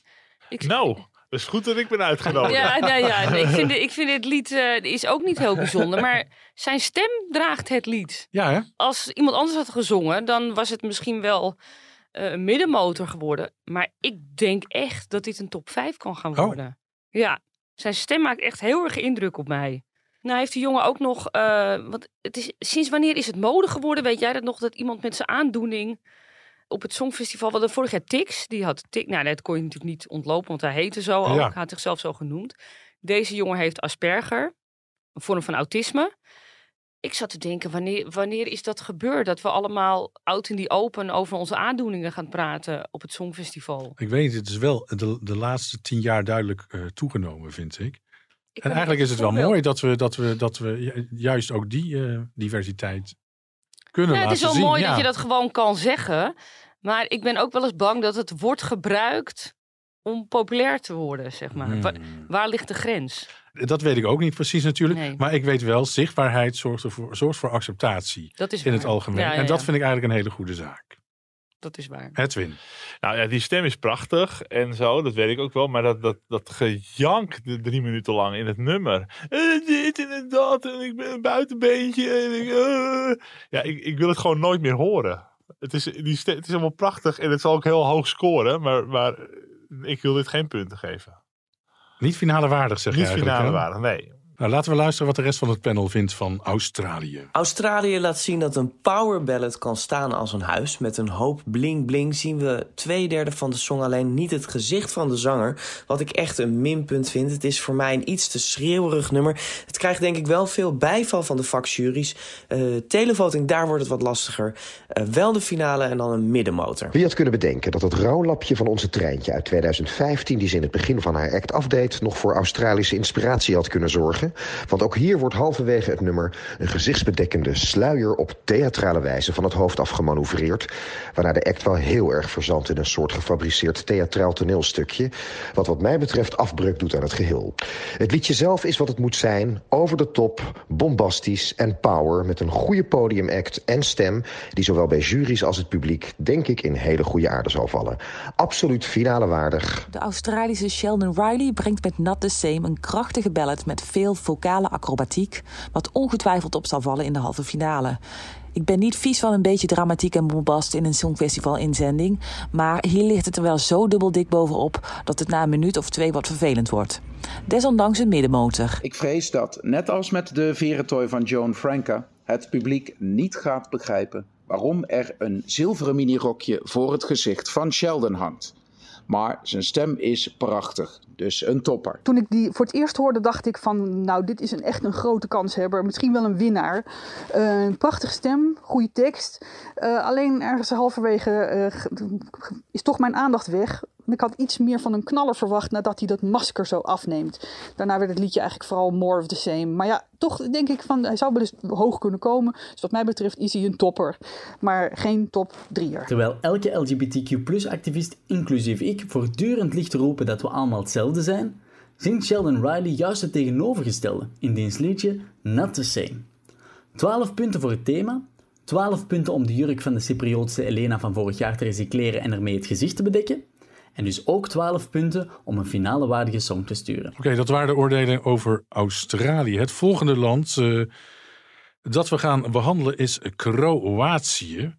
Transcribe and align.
Ik, 0.48 0.62
Nou, 0.66 0.98
dat 1.30 1.40
is 1.40 1.46
goed 1.46 1.64
dat 1.64 1.76
ik 1.76 1.88
ben 1.88 2.02
uitgenodigd. 2.02 2.54
Ja, 2.54 2.76
ja, 2.76 2.94
ja. 2.96 3.30
Nee, 3.30 3.42
ik, 3.42 3.48
vind, 3.48 3.70
ik 3.70 3.90
vind 3.90 4.08
dit 4.08 4.24
lied 4.24 4.52
eh, 4.52 4.82
is 4.82 5.06
ook 5.06 5.22
niet 5.22 5.38
heel 5.38 5.54
bijzonder. 5.54 6.00
Maar 6.00 6.50
zijn 6.54 6.80
stem 6.80 7.10
draagt 7.28 7.68
het 7.68 7.86
lied. 7.86 8.28
Ja, 8.30 8.52
hè? 8.52 8.60
Als 8.76 9.08
iemand 9.08 9.36
anders 9.36 9.56
had 9.56 9.68
gezongen, 9.68 10.24
dan 10.24 10.54
was 10.54 10.68
het 10.68 10.82
misschien 10.82 11.20
wel 11.20 11.56
eh, 12.10 12.30
een 12.30 12.44
middenmotor 12.44 13.08
geworden. 13.08 13.52
Maar 13.64 13.88
ik 14.00 14.36
denk 14.36 14.64
echt 14.64 15.10
dat 15.10 15.24
dit 15.24 15.38
een 15.38 15.48
top 15.48 15.70
5 15.70 15.96
kan 15.96 16.16
gaan 16.16 16.38
Oh. 16.38 16.44
worden. 16.44 16.78
Ja, 17.10 17.38
zijn 17.74 17.94
stem 17.94 18.20
maakt 18.20 18.40
echt 18.40 18.60
heel 18.60 18.84
erg 18.84 18.96
indruk 18.96 19.36
op 19.36 19.48
mij. 19.48 19.82
Nou 20.20 20.38
heeft 20.38 20.52
die 20.52 20.62
jongen 20.62 20.84
ook 20.84 20.98
nog, 20.98 21.28
eh, 21.28 21.86
want 21.88 22.08
het 22.20 22.36
is, 22.36 22.52
sinds 22.58 22.88
wanneer 22.88 23.16
is 23.16 23.26
het 23.26 23.36
mode 23.36 23.68
geworden? 23.68 24.04
Weet 24.04 24.18
jij 24.18 24.32
dat 24.32 24.42
nog, 24.42 24.58
dat 24.58 24.74
iemand 24.74 25.02
met 25.02 25.16
zijn 25.16 25.28
aandoening 25.28 26.00
op 26.68 26.82
het 26.82 26.92
Songfestival, 26.92 27.50
wat 27.50 27.70
vorig 27.72 27.90
jaar 27.90 28.04
Tix, 28.04 28.46
die 28.46 28.64
had 28.64 28.84
Tix, 28.90 29.06
nou 29.06 29.24
dat 29.24 29.42
kon 29.42 29.56
je 29.56 29.62
natuurlijk 29.62 29.90
niet 29.90 30.08
ontlopen, 30.08 30.48
want 30.48 30.60
hij 30.60 30.72
heette 30.72 31.02
zo 31.02 31.22
ook, 31.22 31.36
Ja. 31.36 31.44
hij 31.44 31.52
had 31.54 31.70
zichzelf 31.70 32.00
zo 32.00 32.12
genoemd. 32.12 32.54
Deze 33.00 33.34
jongen 33.34 33.58
heeft 33.58 33.80
Asperger, 33.80 34.54
een 35.12 35.22
vorm 35.22 35.42
van 35.42 35.54
autisme. 35.54 36.16
Ik 37.00 37.14
zat 37.14 37.30
te 37.30 37.38
denken, 37.38 37.70
wanneer, 37.70 38.10
wanneer 38.10 38.46
is 38.46 38.62
dat 38.62 38.80
gebeurd? 38.80 39.26
Dat 39.26 39.40
we 39.40 39.48
allemaal 39.50 40.10
oud 40.22 40.48
in 40.48 40.56
die 40.56 40.70
open 40.70 41.10
over 41.10 41.36
onze 41.36 41.56
aandoeningen 41.56 42.12
gaan 42.12 42.28
praten 42.28 42.88
op 42.90 43.00
het 43.02 43.12
Songfestival. 43.12 43.92
Ik 43.96 44.08
weet 44.08 44.32
het 44.32 44.48
is 44.48 44.56
wel 44.56 44.86
de, 44.96 45.18
de 45.22 45.36
laatste 45.36 45.80
tien 45.80 46.00
jaar 46.00 46.24
duidelijk 46.24 46.64
eh, 46.68 46.86
toegenomen, 46.86 47.52
vind 47.52 47.78
ik. 47.78 48.00
Ik 48.52 48.64
En 48.64 48.70
eigenlijk 48.70 49.00
is 49.00 49.10
het 49.10 49.18
wel 49.18 49.30
mooi 49.30 49.60
dat 49.60 49.80
we, 49.80 49.96
dat 49.96 50.16
we, 50.16 50.36
dat 50.36 50.58
we 50.58 50.80
ju- 50.80 51.08
juist 51.10 51.50
ook 51.50 51.70
die 51.70 52.06
eh, 52.06 52.20
diversiteit 52.34 53.14
kunnen 54.04 54.28
het 54.28 54.30
is 54.30 54.40
wel 54.42 54.54
mooi 54.54 54.80
Ja. 54.82 54.88
dat 54.88 54.96
je 54.96 55.02
dat 55.02 55.16
gewoon 55.16 55.50
kan 55.50 55.76
zeggen. 55.76 56.34
Maar 56.80 57.04
ik 57.08 57.22
ben 57.22 57.36
ook 57.36 57.52
wel 57.52 57.62
eens 57.62 57.76
bang 57.76 58.02
dat 58.02 58.14
het 58.14 58.40
wordt 58.40 58.62
gebruikt 58.62 59.54
om 60.02 60.28
populair 60.28 60.80
te 60.80 60.94
worden, 60.94 61.32
zeg 61.32 61.54
maar. 61.54 61.66
Hmm. 61.66 62.24
waar 62.28 62.48
ligt 62.48 62.68
de 62.68 62.74
grens? 62.74 63.28
Dat 63.52 63.82
weet 63.82 63.96
ik 63.96 64.06
ook 64.06 64.20
niet 64.20 64.34
precies 64.34 64.64
natuurlijk. 64.64 64.98
Nee. 64.98 65.14
Maar 65.16 65.34
ik 65.34 65.44
weet 65.44 65.62
wel, 65.62 65.86
zichtbaarheid 65.86 66.56
zorgt, 66.56 66.84
ervoor, 66.84 67.16
zorgt 67.16 67.38
voor 67.38 67.50
acceptatie 67.50 68.32
Dat 68.34 68.52
is 68.52 68.64
in 68.64 68.72
het 68.72 68.84
algemeen. 68.84 69.20
Ja, 69.20 69.32
ja, 69.32 69.38
en 69.38 69.46
dat 69.46 69.62
vind 69.62 69.76
ik 69.76 69.82
eigenlijk 69.82 70.12
een 70.12 70.18
hele 70.18 70.30
goede 70.30 70.54
zaak. 70.54 70.97
Dat 71.58 71.78
is 71.78 71.86
waar. 71.86 72.10
Edwin. 72.12 72.56
Nou 73.00 73.16
ja, 73.16 73.26
die 73.26 73.40
stem 73.40 73.64
is 73.64 73.76
prachtig 73.76 74.42
en 74.42 74.74
zo, 74.74 75.02
dat 75.02 75.14
weet 75.14 75.30
ik 75.30 75.38
ook 75.38 75.52
wel. 75.52 75.66
Maar 75.66 75.82
dat, 75.82 76.02
dat, 76.02 76.18
dat 76.28 76.50
gejank 76.50 77.44
de 77.44 77.60
drie 77.60 77.82
minuten 77.82 78.14
lang 78.14 78.36
in 78.36 78.46
het 78.46 78.56
nummer. 78.56 79.26
Eh, 79.28 79.66
dit 79.66 79.98
en 79.98 80.28
dat 80.28 80.64
en 80.64 80.80
ik 80.80 80.96
ben 80.96 81.12
een 81.12 81.22
buitenbeentje. 81.22 82.10
En 82.10 82.42
ik, 82.42 82.48
eh. 82.48 83.26
Ja, 83.48 83.62
ik, 83.62 83.84
ik 83.84 83.98
wil 83.98 84.08
het 84.08 84.18
gewoon 84.18 84.38
nooit 84.38 84.60
meer 84.60 84.74
horen. 84.74 85.26
Het 85.58 85.74
is, 85.74 85.84
die 85.84 86.16
stem, 86.16 86.36
het 86.36 86.46
is 86.46 86.52
allemaal 86.52 86.70
prachtig 86.70 87.18
en 87.18 87.30
het 87.30 87.40
zal 87.40 87.52
ook 87.52 87.64
heel 87.64 87.86
hoog 87.86 88.08
scoren. 88.08 88.60
Maar, 88.60 88.86
maar 88.86 89.18
ik 89.82 90.02
wil 90.02 90.14
dit 90.14 90.28
geen 90.28 90.48
punten 90.48 90.78
geven. 90.78 91.22
Niet 91.98 92.16
finale 92.16 92.48
waardig, 92.48 92.78
zeg 92.78 92.92
je 92.92 92.98
Niet 92.98 93.08
eigenlijk. 93.08 93.36
finale 93.36 93.56
waardig, 93.56 93.80
nee. 93.80 94.17
Nou, 94.38 94.50
laten 94.50 94.70
we 94.70 94.76
luisteren 94.76 95.06
wat 95.06 95.16
de 95.16 95.22
rest 95.22 95.38
van 95.38 95.48
het 95.48 95.60
panel 95.60 95.88
vindt 95.88 96.14
van 96.14 96.40
Australië. 96.42 97.28
Australië 97.32 98.00
laat 98.00 98.18
zien 98.18 98.38
dat 98.38 98.56
een 98.56 98.72
power 98.82 99.24
ballad 99.24 99.58
kan 99.58 99.76
staan 99.76 100.12
als 100.12 100.32
een 100.32 100.40
huis. 100.40 100.78
Met 100.78 100.96
een 100.96 101.08
hoop 101.08 101.40
bling 101.44 101.86
bling 101.86 102.14
zien 102.14 102.38
we 102.38 102.66
twee 102.74 103.08
derde 103.08 103.32
van 103.32 103.50
de 103.50 103.56
song 103.56 103.80
alleen 103.80 104.14
niet 104.14 104.30
het 104.30 104.46
gezicht 104.46 104.92
van 104.92 105.08
de 105.08 105.16
zanger. 105.16 105.82
Wat 105.86 106.00
ik 106.00 106.10
echt 106.10 106.38
een 106.38 106.60
minpunt 106.60 107.10
vind. 107.10 107.30
Het 107.30 107.44
is 107.44 107.60
voor 107.60 107.74
mij 107.74 107.94
een 107.94 108.10
iets 108.10 108.28
te 108.28 108.38
schreeuwerig 108.38 109.10
nummer. 109.10 109.40
Het 109.66 109.78
krijgt 109.78 110.00
denk 110.00 110.16
ik 110.16 110.26
wel 110.26 110.46
veel 110.46 110.76
bijval 110.76 111.22
van 111.22 111.36
de 111.36 111.42
vakjuries. 111.42 112.16
Eh 112.48 112.60
televoting, 112.88 113.48
daar 113.48 113.66
wordt 113.66 113.80
het 113.80 113.90
wat 113.90 114.02
lastiger. 114.02 114.54
Eh, 114.88 115.04
wel 115.04 115.32
de 115.32 115.40
finale 115.40 115.84
en 115.84 115.96
dan 115.96 116.10
een 116.10 116.30
middenmotor. 116.30 116.88
Wie 116.92 117.02
had 117.02 117.14
kunnen 117.14 117.32
bedenken 117.32 117.70
dat 117.70 117.82
het 117.82 117.94
rouwlapje 117.94 118.56
van 118.56 118.66
onze 118.66 118.90
treintje 118.90 119.32
uit 119.32 119.44
2015... 119.44 120.38
die 120.38 120.48
ze 120.48 120.56
in 120.56 120.62
het 120.62 120.70
begin 120.70 121.00
van 121.00 121.14
haar 121.14 121.32
act 121.32 121.52
afdeed... 121.52 122.00
nog 122.00 122.18
voor 122.18 122.34
Australische 122.34 122.96
inspiratie 122.96 123.54
had 123.54 123.68
kunnen 123.68 123.90
zorgen? 123.90 124.27
Want 124.68 124.82
ook 124.82 124.96
hier 124.96 125.18
wordt 125.18 125.34
halverwege 125.34 125.90
het 125.90 126.00
nummer... 126.00 126.36
een 126.58 126.68
gezichtsbedekkende 126.68 127.54
sluier 127.54 128.14
op 128.14 128.34
theatrale 128.44 129.00
wijze 129.00 129.32
van 129.32 129.44
het 129.44 129.52
hoofd 129.52 129.80
afgemanoeuvreerd... 129.80 130.72
waarna 131.14 131.32
de 131.32 131.42
act 131.42 131.62
wel 131.62 131.74
heel 131.74 132.10
erg 132.12 132.30
verzandt 132.30 132.70
in 132.70 132.78
een 132.78 132.86
soort 132.86 133.12
gefabriceerd 133.12 133.86
theatraal 133.86 134.32
toneelstukje... 134.32 135.10
wat 135.54 135.66
wat 135.66 135.80
mij 135.80 135.98
betreft 135.98 136.36
afbreuk 136.36 136.78
doet 136.78 136.94
aan 136.94 137.02
het 137.02 137.12
geheel. 137.12 137.54
Het 137.98 138.10
liedje 138.10 138.34
zelf 138.34 138.64
is 138.64 138.76
wat 138.76 138.88
het 138.88 138.98
moet 138.98 139.16
zijn, 139.16 139.62
over 139.68 139.96
de 139.96 140.10
top, 140.10 140.64
bombastisch 140.68 141.54
en 141.54 141.80
power... 141.80 142.24
met 142.24 142.40
een 142.40 142.50
goede 142.50 142.84
podiumact 142.84 143.64
en 143.64 143.82
stem... 143.82 144.22
die 144.50 144.64
zowel 144.64 144.86
bij 144.86 144.98
juries 144.98 145.44
als 145.44 145.56
het 145.56 145.68
publiek, 145.68 146.12
denk 146.16 146.48
ik, 146.48 146.60
in 146.60 146.74
hele 146.74 147.04
goede 147.04 147.28
aarde 147.28 147.50
zal 147.50 147.66
vallen. 147.66 147.96
Absoluut 148.36 148.84
finale 148.84 149.26
waardig. 149.26 149.88
De 149.90 149.98
Australische 149.98 150.68
Sheldon 150.68 151.14
Riley 151.14 151.52
brengt 151.52 151.84
met 151.84 151.98
Not 151.98 152.20
the 152.20 152.28
Same 152.28 152.66
een 152.66 152.80
krachtige 152.80 153.30
ballad 153.30 153.66
met 153.66 153.82
veel 153.82 154.14
vocale 154.18 154.68
acrobatiek, 154.68 155.42
wat 155.72 155.90
ongetwijfeld 155.92 156.54
op 156.54 156.66
zal 156.66 156.80
vallen 156.80 157.04
in 157.04 157.12
de 157.12 157.18
halve 157.18 157.44
finale. 157.44 157.98
Ik 158.52 158.64
ben 158.64 158.78
niet 158.78 158.96
vies 158.96 159.18
van 159.18 159.32
een 159.32 159.42
beetje 159.42 159.66
dramatiek 159.66 160.14
en 160.14 160.26
bombast 160.26 160.74
in 160.74 160.84
een 160.84 160.94
songfestival-inzending, 160.94 162.20
maar 162.50 162.84
hier 162.88 163.04
ligt 163.04 163.24
het 163.24 163.36
er 163.36 163.42
wel 163.42 163.58
zo 163.58 163.88
dubbel 163.88 164.12
dik 164.12 164.28
bovenop 164.28 165.02
dat 165.04 165.18
het 165.18 165.28
na 165.28 165.42
een 165.42 165.48
minuut 165.48 165.76
of 165.76 165.90
twee 165.90 166.12
wat 166.12 166.26
vervelend 166.26 166.68
wordt. 166.68 167.00
Desondanks 167.44 167.98
een 167.98 168.08
middenmotor. 168.08 168.78
Ik 168.82 168.94
vrees 168.94 169.30
dat, 169.30 169.58
net 169.62 169.90
als 169.90 170.10
met 170.10 170.34
de 170.34 170.54
verentooi 170.54 171.08
van 171.08 171.22
Joan 171.22 171.54
Franca, 171.54 172.06
het 172.24 172.50
publiek 172.50 172.94
niet 172.98 173.36
gaat 173.36 173.70
begrijpen 173.70 174.26
waarom 174.46 174.84
er 174.84 175.14
een 175.18 175.42
zilveren 175.46 175.94
minirokje 175.94 176.60
voor 176.62 176.92
het 176.92 177.04
gezicht 177.04 177.50
van 177.50 177.72
Sheldon 177.72 178.14
hangt. 178.14 178.54
Maar 179.08 179.38
zijn 179.42 179.62
stem 179.62 179.94
is 179.96 180.36
prachtig, 180.36 181.00
dus 181.16 181.46
een 181.46 181.62
topper. 181.62 182.00
Toen 182.02 182.16
ik 182.16 182.26
die 182.28 182.52
voor 182.52 182.64
het 182.64 182.74
eerst 182.74 182.96
hoorde, 182.96 183.20
dacht 183.20 183.46
ik 183.46 183.58
van, 183.58 184.00
nou, 184.04 184.24
dit 184.24 184.40
is 184.40 184.50
een, 184.50 184.62
echt 184.62 184.84
een 184.84 184.92
grote 184.92 185.28
kanshebber. 185.28 185.84
Misschien 185.84 186.12
wel 186.12 186.24
een 186.24 186.36
winnaar. 186.36 186.84
Eh, 187.32 187.62
een 187.62 187.76
prachtige 187.76 188.12
stem, 188.12 188.56
goede 188.60 188.92
tekst. 188.92 189.46
Eh, 189.74 190.04
alleen 190.04 190.42
ergens 190.42 190.70
halverwege 190.70 191.30
eh, 191.30 191.84
is 192.70 192.82
toch 192.82 192.98
mijn 192.98 193.16
aandacht 193.16 193.46
weg. 193.46 193.82
Ik 194.12 194.20
had 194.20 194.34
iets 194.36 194.58
meer 194.58 194.80
van 194.80 194.92
een 194.92 195.02
knaller 195.02 195.36
verwacht 195.36 195.70
nadat 195.70 195.98
hij 195.98 196.08
dat 196.08 196.22
masker 196.22 196.66
zo 196.66 196.78
afneemt. 196.78 197.48
Daarna 197.76 197.98
werd 197.98 198.10
het 198.10 198.18
liedje 198.18 198.40
eigenlijk 198.40 198.68
vooral 198.68 198.90
more 198.90 199.20
of 199.20 199.26
the 199.26 199.36
same. 199.36 199.66
Maar 199.66 199.86
ja, 199.86 200.06
toch 200.18 200.36
denk 200.50 200.68
ik 200.68 200.82
van, 200.82 201.04
hij 201.04 201.16
zou 201.16 201.32
wel 201.32 201.42
eens 201.42 201.52
hoog 201.66 201.98
kunnen 201.98 202.18
komen. 202.18 202.52
Dus 202.72 202.80
wat 202.80 202.90
mij 202.90 203.04
betreft 203.04 203.38
is 203.38 203.52
hij 203.52 203.64
een 203.64 203.76
topper. 203.76 204.18
Maar 204.60 204.90
geen 204.94 205.30
top 205.30 205.54
drieër. 205.68 206.06
Terwijl 206.06 206.36
elke 206.40 206.70
LGBTQ-activist, 206.70 208.16
inclusief 208.26 208.80
ik, 208.80 209.04
voortdurend 209.06 209.74
ligt 209.74 209.90
te 209.90 209.98
roepen 209.98 210.26
dat 210.26 210.42
we 210.42 210.48
allemaal 210.48 210.80
hetzelfde 210.80 211.22
zijn, 211.22 211.60
zingt 211.96 212.24
Sheldon 212.24 212.60
Riley 212.60 212.90
juist 212.90 213.22
het 213.22 213.32
tegenovergestelde 213.32 214.26
in 214.38 214.54
diens 214.54 214.78
liedje 214.78 215.18
Not 215.42 215.74
the 215.74 215.84
Same. 215.84 216.16
12 216.96 217.34
punten 217.34 217.60
voor 217.60 217.70
het 217.70 217.84
thema, 217.84 218.22
12 218.64 219.06
punten 219.06 219.32
om 219.32 219.46
de 219.46 219.54
jurk 219.54 219.80
van 219.80 219.94
de 219.94 220.00
Cypriotische 220.00 220.64
Elena 220.64 220.98
van 220.98 221.14
vorig 221.14 221.38
jaar 221.38 221.56
te 221.56 221.64
recycleren 221.64 222.20
en 222.20 222.32
ermee 222.32 222.54
het 222.54 222.66
gezicht 222.66 222.96
te 222.96 223.02
bedekken, 223.02 223.42
en 223.98 224.04
dus 224.04 224.26
ook 224.26 224.48
12 224.48 224.90
punten 224.90 225.30
om 225.44 225.58
een 225.58 225.66
finale 225.66 226.06
waardige 226.06 226.38
song 226.38 226.64
te 226.64 226.74
sturen. 226.74 227.14
Oké, 227.18 227.34
dat 227.34 227.48
waren 227.48 227.66
de 227.66 227.76
oordelen 227.76 228.24
over 228.24 228.64
Australië. 228.68 229.58
Het 229.58 229.70
volgende 229.70 230.16
land 230.16 230.56
eh, 230.56 230.82
dat 231.82 232.08
we 232.08 232.18
gaan 232.18 232.50
behandelen 232.50 232.96
is 232.96 233.20
Kroatië. 233.36 234.76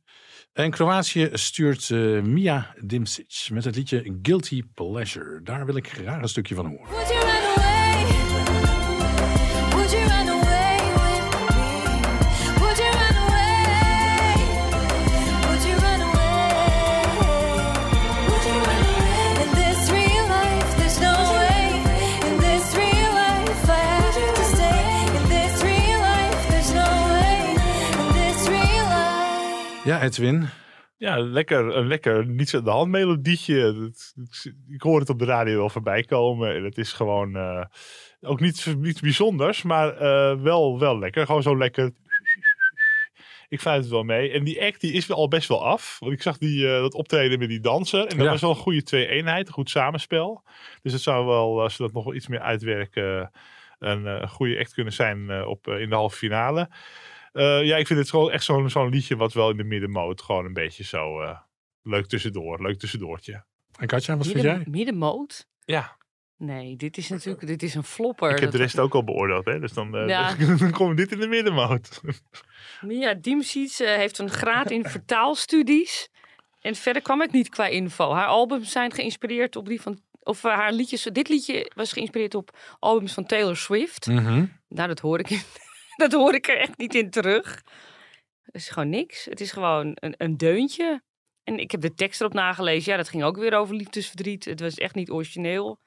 En 0.53 0.71
Kroatië 0.71 1.29
stuurt 1.33 1.89
eh, 1.89 2.21
Mia 2.21 2.73
Dimsic 2.81 3.47
met 3.51 3.63
het 3.63 3.75
liedje 3.75 4.17
Guilty 4.21 4.63
Pleasure. 4.73 5.41
Daar 5.43 5.65
wil 5.65 5.75
ik 5.75 5.89
graag 5.89 6.21
een 6.21 6.29
stukje 6.29 6.55
van 6.55 6.65
horen. 6.65 6.89
Would 6.89 7.09
you 7.09 7.19
run 7.19 7.29
away? 7.55 8.05
Would 9.71 9.91
you 9.91 10.03
run 10.03 10.27
away 10.29 10.58
Ja, 29.89 30.01
Edwin. 30.01 30.49
Ja, 30.97 31.19
lekker, 31.19 31.75
een 31.75 31.87
lekker 31.87 32.25
niets 32.27 32.55
aan 32.55 32.63
de 32.63 32.69
hand 32.69 32.89
melodietje. 32.89 33.91
Ik 34.69 34.81
hoor 34.81 34.99
het 34.99 35.09
op 35.09 35.19
de 35.19 35.25
radio 35.25 35.57
wel 35.57 35.69
voorbij 35.69 36.03
komen. 36.03 36.55
En 36.55 36.63
het 36.63 36.77
is 36.77 36.93
gewoon 36.93 37.35
eh, 37.35 37.65
ook 38.21 38.39
niets, 38.39 38.65
niets 38.65 38.99
bijzonders, 38.99 39.61
maar 39.61 39.97
eh, 39.97 40.41
wel, 40.41 40.79
wel 40.79 40.99
lekker. 40.99 41.25
Gewoon 41.25 41.41
zo 41.41 41.57
lekker. 41.57 41.91
Ik 43.47 43.61
fijn 43.61 43.79
het 43.81 43.89
wel 43.89 44.03
mee. 44.03 44.31
En 44.31 44.43
die 44.43 44.61
act 44.63 44.81
die 44.81 44.91
is 44.93 45.07
wel 45.07 45.17
al 45.17 45.27
best 45.27 45.47
wel 45.47 45.65
af. 45.65 45.97
Want 45.99 46.11
ik 46.13 46.21
zag 46.21 46.37
die, 46.37 46.67
eh, 46.67 46.79
dat 46.81 46.93
optreden 46.93 47.39
met 47.39 47.49
die 47.49 47.59
danser. 47.59 48.05
En 48.05 48.17
dat 48.17 48.25
Ja. 48.25 48.31
was 48.31 48.41
wel 48.41 48.49
een 48.49 48.55
goede 48.55 48.83
twee-eenheid. 48.83 49.47
Een 49.47 49.53
goed 49.53 49.69
samenspel. 49.69 50.43
Dus 50.81 50.93
het 50.93 51.01
zou 51.01 51.25
wel, 51.25 51.61
als 51.61 51.75
ze 51.75 51.81
dat 51.81 51.93
nog 51.93 52.03
wel 52.03 52.13
iets 52.15 52.27
meer 52.27 52.41
uitwerken, 52.41 53.31
een 53.79 54.29
goede 54.29 54.59
act 54.59 54.73
kunnen 54.73 54.93
zijn 54.93 55.45
op, 55.45 55.67
in 55.67 55.89
de 55.89 55.95
halve 55.95 56.17
finale. 56.17 56.69
Eh, 57.31 57.65
ja, 57.65 57.77
ik 57.77 57.87
vind 57.87 57.99
het 57.99 58.09
gewoon 58.09 58.31
echt 58.31 58.43
zo'n 58.43 58.69
zo'n 58.69 58.89
liedje 58.89 59.15
wat 59.15 59.33
wel 59.33 59.49
in 59.49 59.57
de 59.57 59.63
middenmoot 59.63 60.21
gewoon 60.21 60.45
een 60.45 60.53
beetje 60.53 60.83
zo 60.83 61.21
eh, 61.21 61.37
leuk 61.83 62.05
tussendoor. 62.05 62.61
Leuk 62.61 62.79
tussendoortje. 62.79 63.43
En 63.77 63.87
Katja, 63.87 64.17
wat 64.17 64.27
vind 64.27 64.41
jij? 64.41 64.63
Middenmoot? 64.69 65.47
Ja. 65.65 65.97
Nee, 66.39 66.75
dit 66.75 66.97
is 66.97 67.09
natuurlijk 67.09 67.47
dit 67.47 67.63
is 67.63 67.75
een 67.75 67.83
flopper. 67.83 68.31
Ik 68.31 68.39
heb 68.39 68.51
de 68.51 68.57
rest 68.57 68.79
ook 68.79 68.93
al 68.93 69.03
beoordeeld, 69.03 69.45
hè? 69.45 69.59
dus 69.59 69.73
dan, 69.73 69.95
eh, 69.95 70.07
Ja. 70.07 70.35
dan 70.59 70.71
komt 70.71 70.97
dit 70.97 71.11
in 71.11 71.19
de 71.19 71.27
middenmoot. 71.27 72.01
Mia 72.81 73.13
Dimsic 73.13 73.71
eh, 73.79 73.95
heeft 73.95 74.17
een 74.17 74.29
graad 74.29 74.71
in 74.71 74.85
vertaalstudies. 74.85 76.09
En 76.61 76.75
verder 76.75 77.01
kwam 77.01 77.21
ik 77.21 77.31
niet 77.31 77.49
qua 77.49 77.67
info. 77.67 78.13
Haar 78.13 78.27
albums 78.27 78.71
zijn 78.71 78.93
geïnspireerd 78.93 79.55
op 79.55 79.67
die 79.67 79.81
van... 79.81 79.99
Of 80.23 80.41
haar 80.41 80.73
liedjes... 80.73 81.03
Dit 81.03 81.29
liedje 81.29 81.71
was 81.75 81.93
geïnspireerd 81.93 82.35
op 82.35 82.57
albums 82.79 83.13
van 83.13 83.25
Taylor 83.25 83.57
Swift. 83.57 84.07
Mhm. 84.07 84.45
Nou, 84.67 84.87
dat 84.87 84.99
hoor, 84.99 85.19
ik, 85.19 85.29
dat 85.99 86.11
hoor 86.11 86.33
ik 86.33 86.47
er 86.47 86.57
echt 86.57 86.77
niet 86.77 86.95
in 86.95 87.09
terug. 87.09 87.63
Het 88.41 88.55
is 88.55 88.69
gewoon 88.69 88.89
niks. 88.89 89.25
Het 89.25 89.41
is 89.41 89.51
gewoon 89.51 89.91
een, 89.95 90.13
een 90.17 90.37
deuntje. 90.37 91.03
En 91.43 91.59
ik 91.59 91.71
heb 91.71 91.81
de 91.81 91.93
tekst 91.93 92.21
erop 92.21 92.33
nagelezen. 92.33 92.91
Ja, 92.91 92.97
dat 92.97 93.09
ging 93.09 93.23
ook 93.23 93.37
weer 93.37 93.53
over 93.53 93.75
liefdesverdriet. 93.75 94.45
Het 94.45 94.59
was 94.59 94.75
echt 94.75 94.95
niet 94.95 95.11
origineel. 95.11 95.79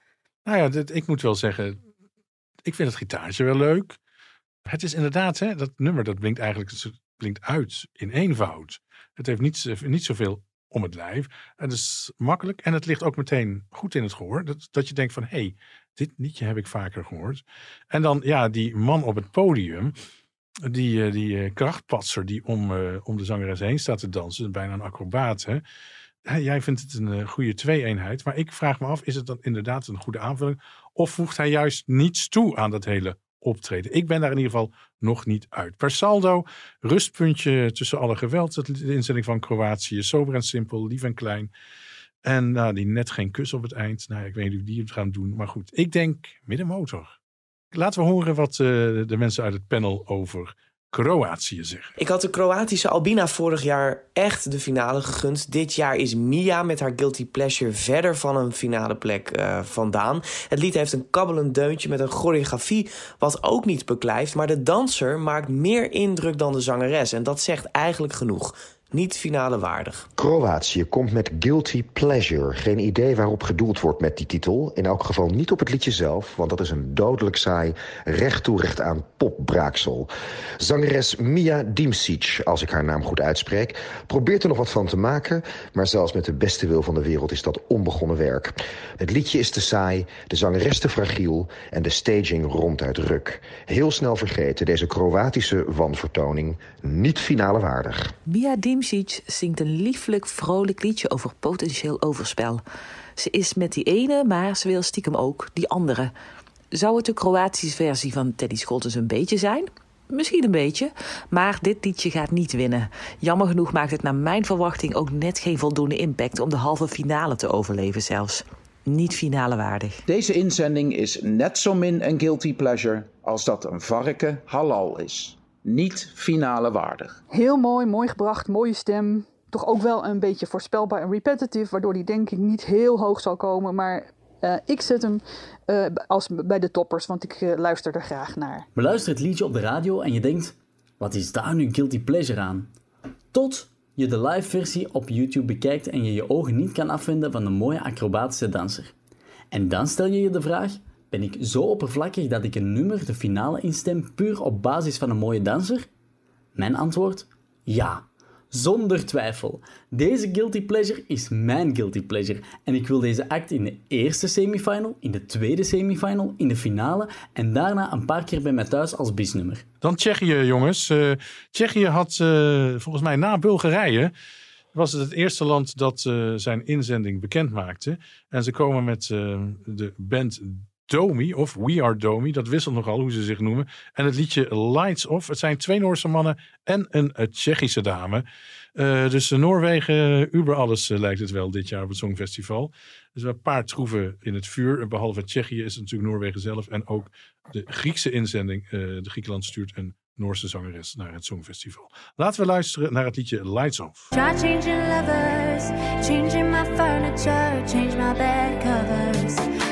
Nou 0.42 0.58
ja, 0.58 0.82
ik 0.92 1.06
moet 1.06 1.22
wel 1.22 1.34
zeggen, 1.34 1.94
ik 2.62 2.74
vind 2.74 2.88
het 2.88 2.98
gitaartje 2.98 3.44
wel 3.44 3.56
leuk. 3.56 3.98
Het 4.62 4.82
is 4.82 4.94
inderdaad, 4.94 5.38
hè, 5.38 5.54
dat 5.54 5.72
nummer 5.76 6.04
dat 6.04 6.18
blinkt 6.18 6.38
eigenlijk 6.38 6.70
blinkt 7.16 7.40
uit 7.40 7.88
in 7.92 8.10
eenvoud. 8.10 8.80
Het 9.12 9.26
heeft 9.26 9.40
niet, 9.40 9.82
niet 9.86 10.04
zoveel 10.04 10.44
om 10.68 10.82
het 10.82 10.94
lijf. 10.94 11.26
Het 11.56 11.72
is 11.72 12.12
makkelijk 12.16 12.60
en 12.60 12.72
het 12.72 12.86
ligt 12.86 13.02
ook 13.02 13.16
meteen 13.16 13.66
goed 13.68 13.94
in 13.94 14.02
het 14.02 14.12
gehoor. 14.12 14.44
Dat, 14.44 14.68
dat 14.70 14.88
je 14.88 14.94
denkt 14.94 15.12
van, 15.12 15.24
hé, 15.24 15.28
hey, 15.38 15.56
dit 15.94 16.12
liedje 16.16 16.44
heb 16.44 16.56
ik 16.56 16.66
vaker 16.66 17.04
gehoord. 17.04 17.44
En 17.86 18.02
dan, 18.02 18.20
ja, 18.24 18.48
die 18.48 18.76
man 18.76 19.02
op 19.04 19.14
het 19.14 19.30
podium, 19.30 19.92
die, 20.70 21.04
eh, 21.04 21.12
die 21.12 21.44
eh, 21.44 21.54
krachtpatser 21.54 22.26
die 22.26 22.44
om, 22.44 22.76
eh, 22.76 22.96
om 23.02 23.16
de 23.16 23.24
zangeres 23.24 23.60
heen 23.60 23.78
staat 23.78 23.98
te 23.98 24.08
dansen, 24.08 24.52
bijna 24.52 24.72
een 24.72 24.80
acrobaat, 24.80 25.44
hè. 25.44 25.58
Jij 26.38 26.62
vindt 26.62 26.80
het 26.80 26.94
een 26.94 27.26
goede 27.28 27.54
twee-eenheid. 27.54 28.24
Maar 28.24 28.36
ik 28.36 28.52
vraag 28.52 28.80
me 28.80 28.86
af, 28.86 29.02
is 29.02 29.14
het 29.14 29.26
dan 29.26 29.38
inderdaad 29.40 29.86
een 29.86 30.00
goede 30.00 30.18
aanvulling? 30.18 30.62
Of 30.92 31.10
voegt 31.10 31.36
hij 31.36 31.50
juist 31.50 31.86
niets 31.86 32.28
toe 32.28 32.56
aan 32.56 32.70
dat 32.70 32.84
hele 32.84 33.18
optreden. 33.38 33.94
Ik 33.94 34.06
ben 34.06 34.20
daar 34.20 34.30
in 34.30 34.36
ieder 34.36 34.52
geval 34.52 34.72
nog 34.98 35.26
niet 35.26 35.46
uit. 35.48 35.76
Per 35.76 35.90
saldo, 35.90 36.42
rustpuntje 36.80 37.72
tussen 37.72 37.98
alle 37.98 38.16
geweld. 38.16 38.66
De 38.66 38.94
inzending 38.94 39.26
van 39.26 39.40
Kroatië, 39.40 40.02
sober 40.02 40.34
en 40.34 40.42
simpel, 40.42 40.86
lief 40.86 41.02
en 41.02 41.14
klein. 41.14 41.50
En 42.22 42.52
nou, 42.52 42.74
die 42.74 42.86
net 42.86 43.10
geen 43.10 43.30
kus 43.30 43.52
op 43.52 43.62
het 43.62 43.72
eind. 43.72 44.08
Nou, 44.08 44.24
ik 44.24 44.34
weet 44.34 44.44
niet 44.44 44.54
hoe 44.54 44.64
die 44.64 44.80
het 44.80 44.90
gaan 44.90 45.10
doen. 45.10 45.34
Maar 45.36 45.48
goed, 45.48 45.78
ik 45.78 45.92
denk 45.92 46.26
middenmotor. 46.44 47.20
Laten 47.68 48.02
we 48.02 48.08
horen 48.08 48.34
wat 48.34 48.50
eh, 48.50 48.66
de 49.06 49.16
mensen 49.18 49.44
uit 49.44 49.52
het 49.52 49.66
panel 49.66 50.02
over 50.06 50.70
Kroatië 50.90 51.64
zeggen. 51.64 51.94
Ik 51.96 52.08
had 52.08 52.20
de 52.20 52.30
Kroatische 52.30 52.88
Albina 52.88 53.26
vorig 53.26 53.62
jaar 53.62 54.02
echt 54.12 54.50
de 54.50 54.60
finale 54.60 55.00
gegund. 55.00 55.52
Dit 55.52 55.74
jaar 55.74 55.96
is 55.96 56.14
Mia 56.14 56.62
met 56.62 56.80
haar 56.80 56.92
Guilty 56.96 57.26
Pleasure 57.26 57.72
verder 57.72 58.16
van 58.16 58.36
een 58.36 58.52
finale 58.52 58.96
plek 58.96 59.30
eh, 59.30 59.62
vandaan. 59.62 60.22
Het 60.48 60.58
lied 60.58 60.74
heeft 60.74 60.92
een 60.92 61.10
kabbelend 61.10 61.54
deuntje 61.54 61.88
met 61.88 62.00
een 62.00 62.10
choreografie 62.10 62.90
wat 63.18 63.42
ook 63.42 63.64
niet 63.64 63.86
beklijft. 63.86 64.34
Maar 64.34 64.46
de 64.46 64.62
danser 64.62 65.18
maakt 65.18 65.48
meer 65.48 65.92
indruk 65.92 66.38
dan 66.38 66.52
de 66.52 66.60
zangeres. 66.60 67.12
En 67.12 67.22
dat 67.22 67.40
zegt 67.40 67.64
eigenlijk 67.64 68.12
genoeg. 68.12 68.54
Niet 68.92 69.16
finale 69.16 69.58
waardig. 69.58 70.08
Kroatië 70.14 70.84
komt 70.84 71.12
met 71.12 71.30
Guilty 71.38 71.84
Pleasure. 71.92 72.52
Geen 72.52 72.78
idee 72.78 73.16
waarop 73.16 73.42
gedoeld 73.42 73.80
wordt 73.80 74.00
met 74.00 74.16
die 74.16 74.26
titel. 74.26 74.70
In 74.74 74.86
elk 74.86 75.04
geval 75.04 75.28
niet 75.28 75.50
op 75.50 75.58
het 75.58 75.70
liedje 75.70 75.90
zelf, 75.90 76.36
want 76.36 76.50
dat 76.50 76.60
is 76.60 76.70
een 76.70 76.94
dodelijk 76.94 77.36
saai, 77.36 77.72
recht 78.04 78.44
toe 78.44 78.60
recht 78.60 78.80
aan 78.80 79.04
popbraaksel. 79.16 80.08
Zangeres 80.56 81.16
Mia 81.16 81.62
Dimsic, 81.62 82.40
als 82.44 82.62
ik 82.62 82.70
haar 82.70 82.84
naam 82.84 83.04
goed 83.04 83.20
uitspreek, 83.20 83.82
probeert 84.06 84.42
er 84.42 84.48
nog 84.48 84.58
wat 84.58 84.70
van 84.70 84.86
te 84.86 84.96
maken, 84.96 85.42
maar 85.72 85.86
zelfs 85.86 86.12
met 86.12 86.24
de 86.24 86.32
beste 86.32 86.66
wil 86.66 86.82
van 86.82 86.94
de 86.94 87.02
wereld 87.02 87.32
is 87.32 87.42
dat 87.42 87.60
onbegonnen 87.68 88.16
werk. 88.16 88.52
Het 88.96 89.10
liedje 89.10 89.38
is 89.38 89.50
te 89.50 89.60
saai, 89.60 90.06
de 90.26 90.36
zangeres 90.36 90.78
te 90.78 90.88
fragiel 90.88 91.46
en 91.70 91.82
de 91.82 91.90
staging 91.90 92.52
ronduit 92.52 92.98
ruk. 92.98 93.40
Heel 93.64 93.90
snel 93.90 94.16
vergeten, 94.16 94.66
deze 94.66 94.86
Kroatische 94.86 95.64
wanvertoning 95.68 96.56
niet 96.80 97.18
finale 97.18 97.60
waardig. 97.60 98.14
Mia 98.22 98.56
Dimsic 98.58 98.81
zingt 99.26 99.60
een 99.60 99.82
lieflijk, 99.82 100.26
vrolijk 100.26 100.82
liedje 100.82 101.10
over 101.10 101.32
potentieel 101.38 102.02
overspel. 102.02 102.60
Ze 103.14 103.30
is 103.30 103.54
met 103.54 103.72
die 103.72 103.84
ene, 103.84 104.24
maar 104.24 104.56
ze 104.56 104.68
wil 104.68 104.82
stiekem 104.82 105.14
ook 105.14 105.48
die 105.52 105.68
andere. 105.68 106.12
Zou 106.68 106.96
het 106.96 107.06
de 107.06 107.12
Kroatische 107.12 107.76
versie 107.76 108.12
van 108.12 108.34
Teddy 108.34 108.56
Scholtes 108.56 108.94
een 108.94 109.06
beetje 109.06 109.36
zijn? 109.36 109.64
Misschien 110.06 110.44
een 110.44 110.50
beetje, 110.50 110.92
maar 111.28 111.58
dit 111.60 111.84
liedje 111.84 112.10
gaat 112.10 112.30
niet 112.30 112.52
winnen. 112.52 112.90
Jammer 113.18 113.46
genoeg 113.46 113.72
maakt 113.72 113.90
het 113.90 114.02
naar 114.02 114.14
mijn 114.14 114.44
verwachting 114.44 114.94
ook 114.94 115.10
net 115.10 115.38
geen 115.38 115.58
voldoende 115.58 115.96
impact 115.96 116.38
om 116.38 116.48
de 116.48 116.56
halve 116.56 116.88
finale 116.88 117.36
te 117.36 117.48
overleven 117.48 118.02
zelfs. 118.02 118.44
Niet 118.82 119.14
finale 119.14 119.56
waardig. 119.56 120.02
Deze 120.04 120.32
inzending 120.32 120.96
is 120.96 121.18
net 121.22 121.58
zo 121.58 121.74
min 121.74 122.08
een 122.08 122.20
guilty 122.20 122.54
pleasure 122.54 123.06
als 123.20 123.44
dat 123.44 123.64
een 123.64 123.80
varken 123.80 124.40
halal 124.44 124.98
is. 124.98 125.38
Niet 125.62 126.12
finale 126.14 126.70
waardig. 126.70 127.22
Heel 127.28 127.56
mooi, 127.56 127.86
mooi 127.86 128.08
gebracht, 128.08 128.48
mooie 128.48 128.72
stem. 128.72 129.26
Toch 129.48 129.66
ook 129.66 129.82
wel 129.82 130.04
een 130.04 130.18
beetje 130.18 130.46
voorspelbaar 130.46 131.02
en 131.02 131.10
repetitive, 131.10 131.70
waardoor 131.70 131.92
die 131.92 132.04
denk 132.04 132.30
ik 132.30 132.38
niet 132.38 132.64
heel 132.64 132.98
hoog 132.98 133.20
zal 133.20 133.36
komen. 133.36 133.74
Maar 133.74 134.10
eh, 134.40 134.54
ik 134.64 134.80
zet 134.80 135.02
hem 135.02 135.20
eh, 135.64 135.86
als 136.06 136.28
bij 136.44 136.58
de 136.58 136.70
toppers, 136.70 137.06
want 137.06 137.24
ik 137.24 137.32
eh, 137.32 137.56
luister 137.56 137.94
er 137.94 138.02
graag 138.02 138.36
naar. 138.36 138.66
Beluister 138.72 139.12
het 139.12 139.22
liedje 139.22 139.44
op 139.44 139.52
de 139.52 139.60
radio 139.60 140.00
en 140.00 140.12
je 140.12 140.20
denkt: 140.20 140.56
wat 140.96 141.14
is 141.14 141.32
daar 141.32 141.54
nu 141.54 141.72
guilty 141.72 142.00
pleasure 142.00 142.40
aan? 142.40 142.68
Tot 143.30 143.70
je 143.94 144.06
de 144.06 144.20
live 144.20 144.48
versie 144.48 144.94
op 144.94 145.08
YouTube 145.08 145.46
bekijkt 145.46 145.88
en 145.88 146.04
je 146.04 146.12
je 146.12 146.30
ogen 146.30 146.56
niet 146.56 146.72
kan 146.72 146.90
afwenden 146.90 147.32
van 147.32 147.44
de 147.44 147.50
mooie 147.50 147.82
acrobatische 147.82 148.48
danser. 148.48 148.94
En 149.48 149.68
dan 149.68 149.86
stel 149.86 150.06
je 150.06 150.20
je 150.20 150.30
de 150.30 150.40
vraag: 150.40 150.72
ben 151.12 151.22
ik 151.22 151.36
zo 151.40 151.62
oppervlakkig 151.62 152.26
dat 152.28 152.44
ik 152.44 152.54
een 152.54 152.72
nummer 152.72 153.04
de 153.04 153.14
finale 153.14 153.60
instem 153.60 154.14
puur 154.14 154.42
op 154.42 154.62
basis 154.62 154.98
van 154.98 155.10
een 155.10 155.16
mooie 155.16 155.42
danser? 155.42 155.86
Mijn 156.52 156.76
antwoord: 156.76 157.26
ja. 157.62 158.10
Zonder 158.48 159.04
twijfel. 159.04 159.60
Deze 159.90 160.28
guilty 160.32 160.62
pleasure 160.62 161.04
is 161.06 161.28
mijn 161.28 161.76
guilty 161.76 162.02
pleasure. 162.02 162.40
En 162.64 162.74
ik 162.74 162.88
wil 162.88 163.00
deze 163.00 163.28
act 163.28 163.50
in 163.50 163.64
de 163.64 163.76
eerste 163.88 164.26
semifinal, 164.26 164.96
in 165.00 165.10
de 165.10 165.26
tweede 165.26 165.64
semifinal, 165.64 166.34
in 166.36 166.48
de 166.48 166.56
finale 166.56 167.08
en 167.32 167.52
daarna 167.52 167.92
een 167.92 168.04
paar 168.04 168.24
keer 168.24 168.42
bij 168.42 168.52
mij 168.52 168.64
thuis 168.64 168.96
als 168.96 169.14
bisnummer. 169.14 169.64
Dan 169.78 169.94
Tsjechië, 169.94 170.34
jongens. 170.34 170.90
Eh, 170.90 171.12
Tsjechië 171.50 171.86
had 171.86 172.18
eh, 172.20 172.74
volgens 172.76 173.04
mij 173.04 173.16
na 173.16 173.38
Bulgarije. 173.38 174.12
Was 174.72 174.92
het 174.92 175.02
het 175.02 175.12
eerste 175.12 175.44
land 175.44 175.76
dat 175.76 176.04
eh, 176.04 176.32
zijn 176.36 176.66
inzending 176.66 177.20
bekend 177.20 177.50
maakte. 177.50 177.98
En 178.28 178.44
ze 178.44 178.50
komen 178.50 178.84
met 178.84 179.06
de 179.64 179.92
band 179.96 180.40
Domi, 180.92 181.34
of 181.34 181.54
We 181.54 181.82
Are 181.82 181.96
Domi. 181.96 182.32
Dat 182.32 182.48
wisselt 182.48 182.74
nogal 182.74 183.00
hoe 183.00 183.12
ze 183.12 183.22
zich 183.22 183.38
noemen. 183.40 183.68
En 183.92 184.04
het 184.04 184.14
liedje 184.14 184.56
Lights 184.72 185.06
Off. 185.06 185.28
Het 185.28 185.38
zijn 185.38 185.56
twee 185.56 185.78
Noorse 185.80 186.08
mannen 186.08 186.38
en 186.64 186.86
een 186.90 187.12
eh, 187.12 187.26
Tsjechische 187.26 187.80
dame. 187.80 188.24
Eh, 188.72 189.08
dus 189.10 189.30
eh, 189.30 189.38
Noorwegen, 189.38 190.28
uber 190.36 190.54
alles 190.54 190.90
eh, 190.90 190.98
lijkt 190.98 191.20
het 191.20 191.30
wel 191.30 191.50
dit 191.50 191.68
jaar 191.68 191.82
op 191.82 191.88
het 191.88 191.98
Songfestival. 191.98 192.72
Dus 193.12 193.22
een 193.22 193.40
paar 193.40 193.64
troeven 193.64 194.16
in 194.20 194.34
het 194.34 194.46
vuur. 194.46 194.88
Behalve 194.88 195.24
Tsjechië 195.24 195.62
is 195.62 195.72
het 195.74 195.82
natuurlijk 195.82 196.10
Noorwegen 196.10 196.40
zelf. 196.40 196.68
En 196.68 196.86
ook 196.86 197.06
de 197.50 197.62
Griekse 197.64 198.10
inzending. 198.10 198.64
eh, 198.64 198.70
de 198.70 199.10
Griekenland 199.10 199.44
stuurt 199.44 199.72
een 199.76 199.94
Noorse 200.14 200.48
zangeres 200.48 200.94
naar 200.94 201.12
het 201.12 201.24
Songfestival. 201.24 201.90
Laten 202.16 202.40
we 202.40 202.46
luisteren 202.46 202.92
naar 202.92 203.04
het 203.04 203.16
liedje 203.16 203.52
Lights 203.52 203.80
Off. 203.80 204.06
Try 204.08 204.20
changing 204.20 204.86
lovers, 204.88 205.64
changing 206.06 206.50
my 206.50 206.64
furniture, 206.76 207.62
change 207.66 207.96
my 207.96 208.12
bed 208.16 208.62
covers. 208.62 209.71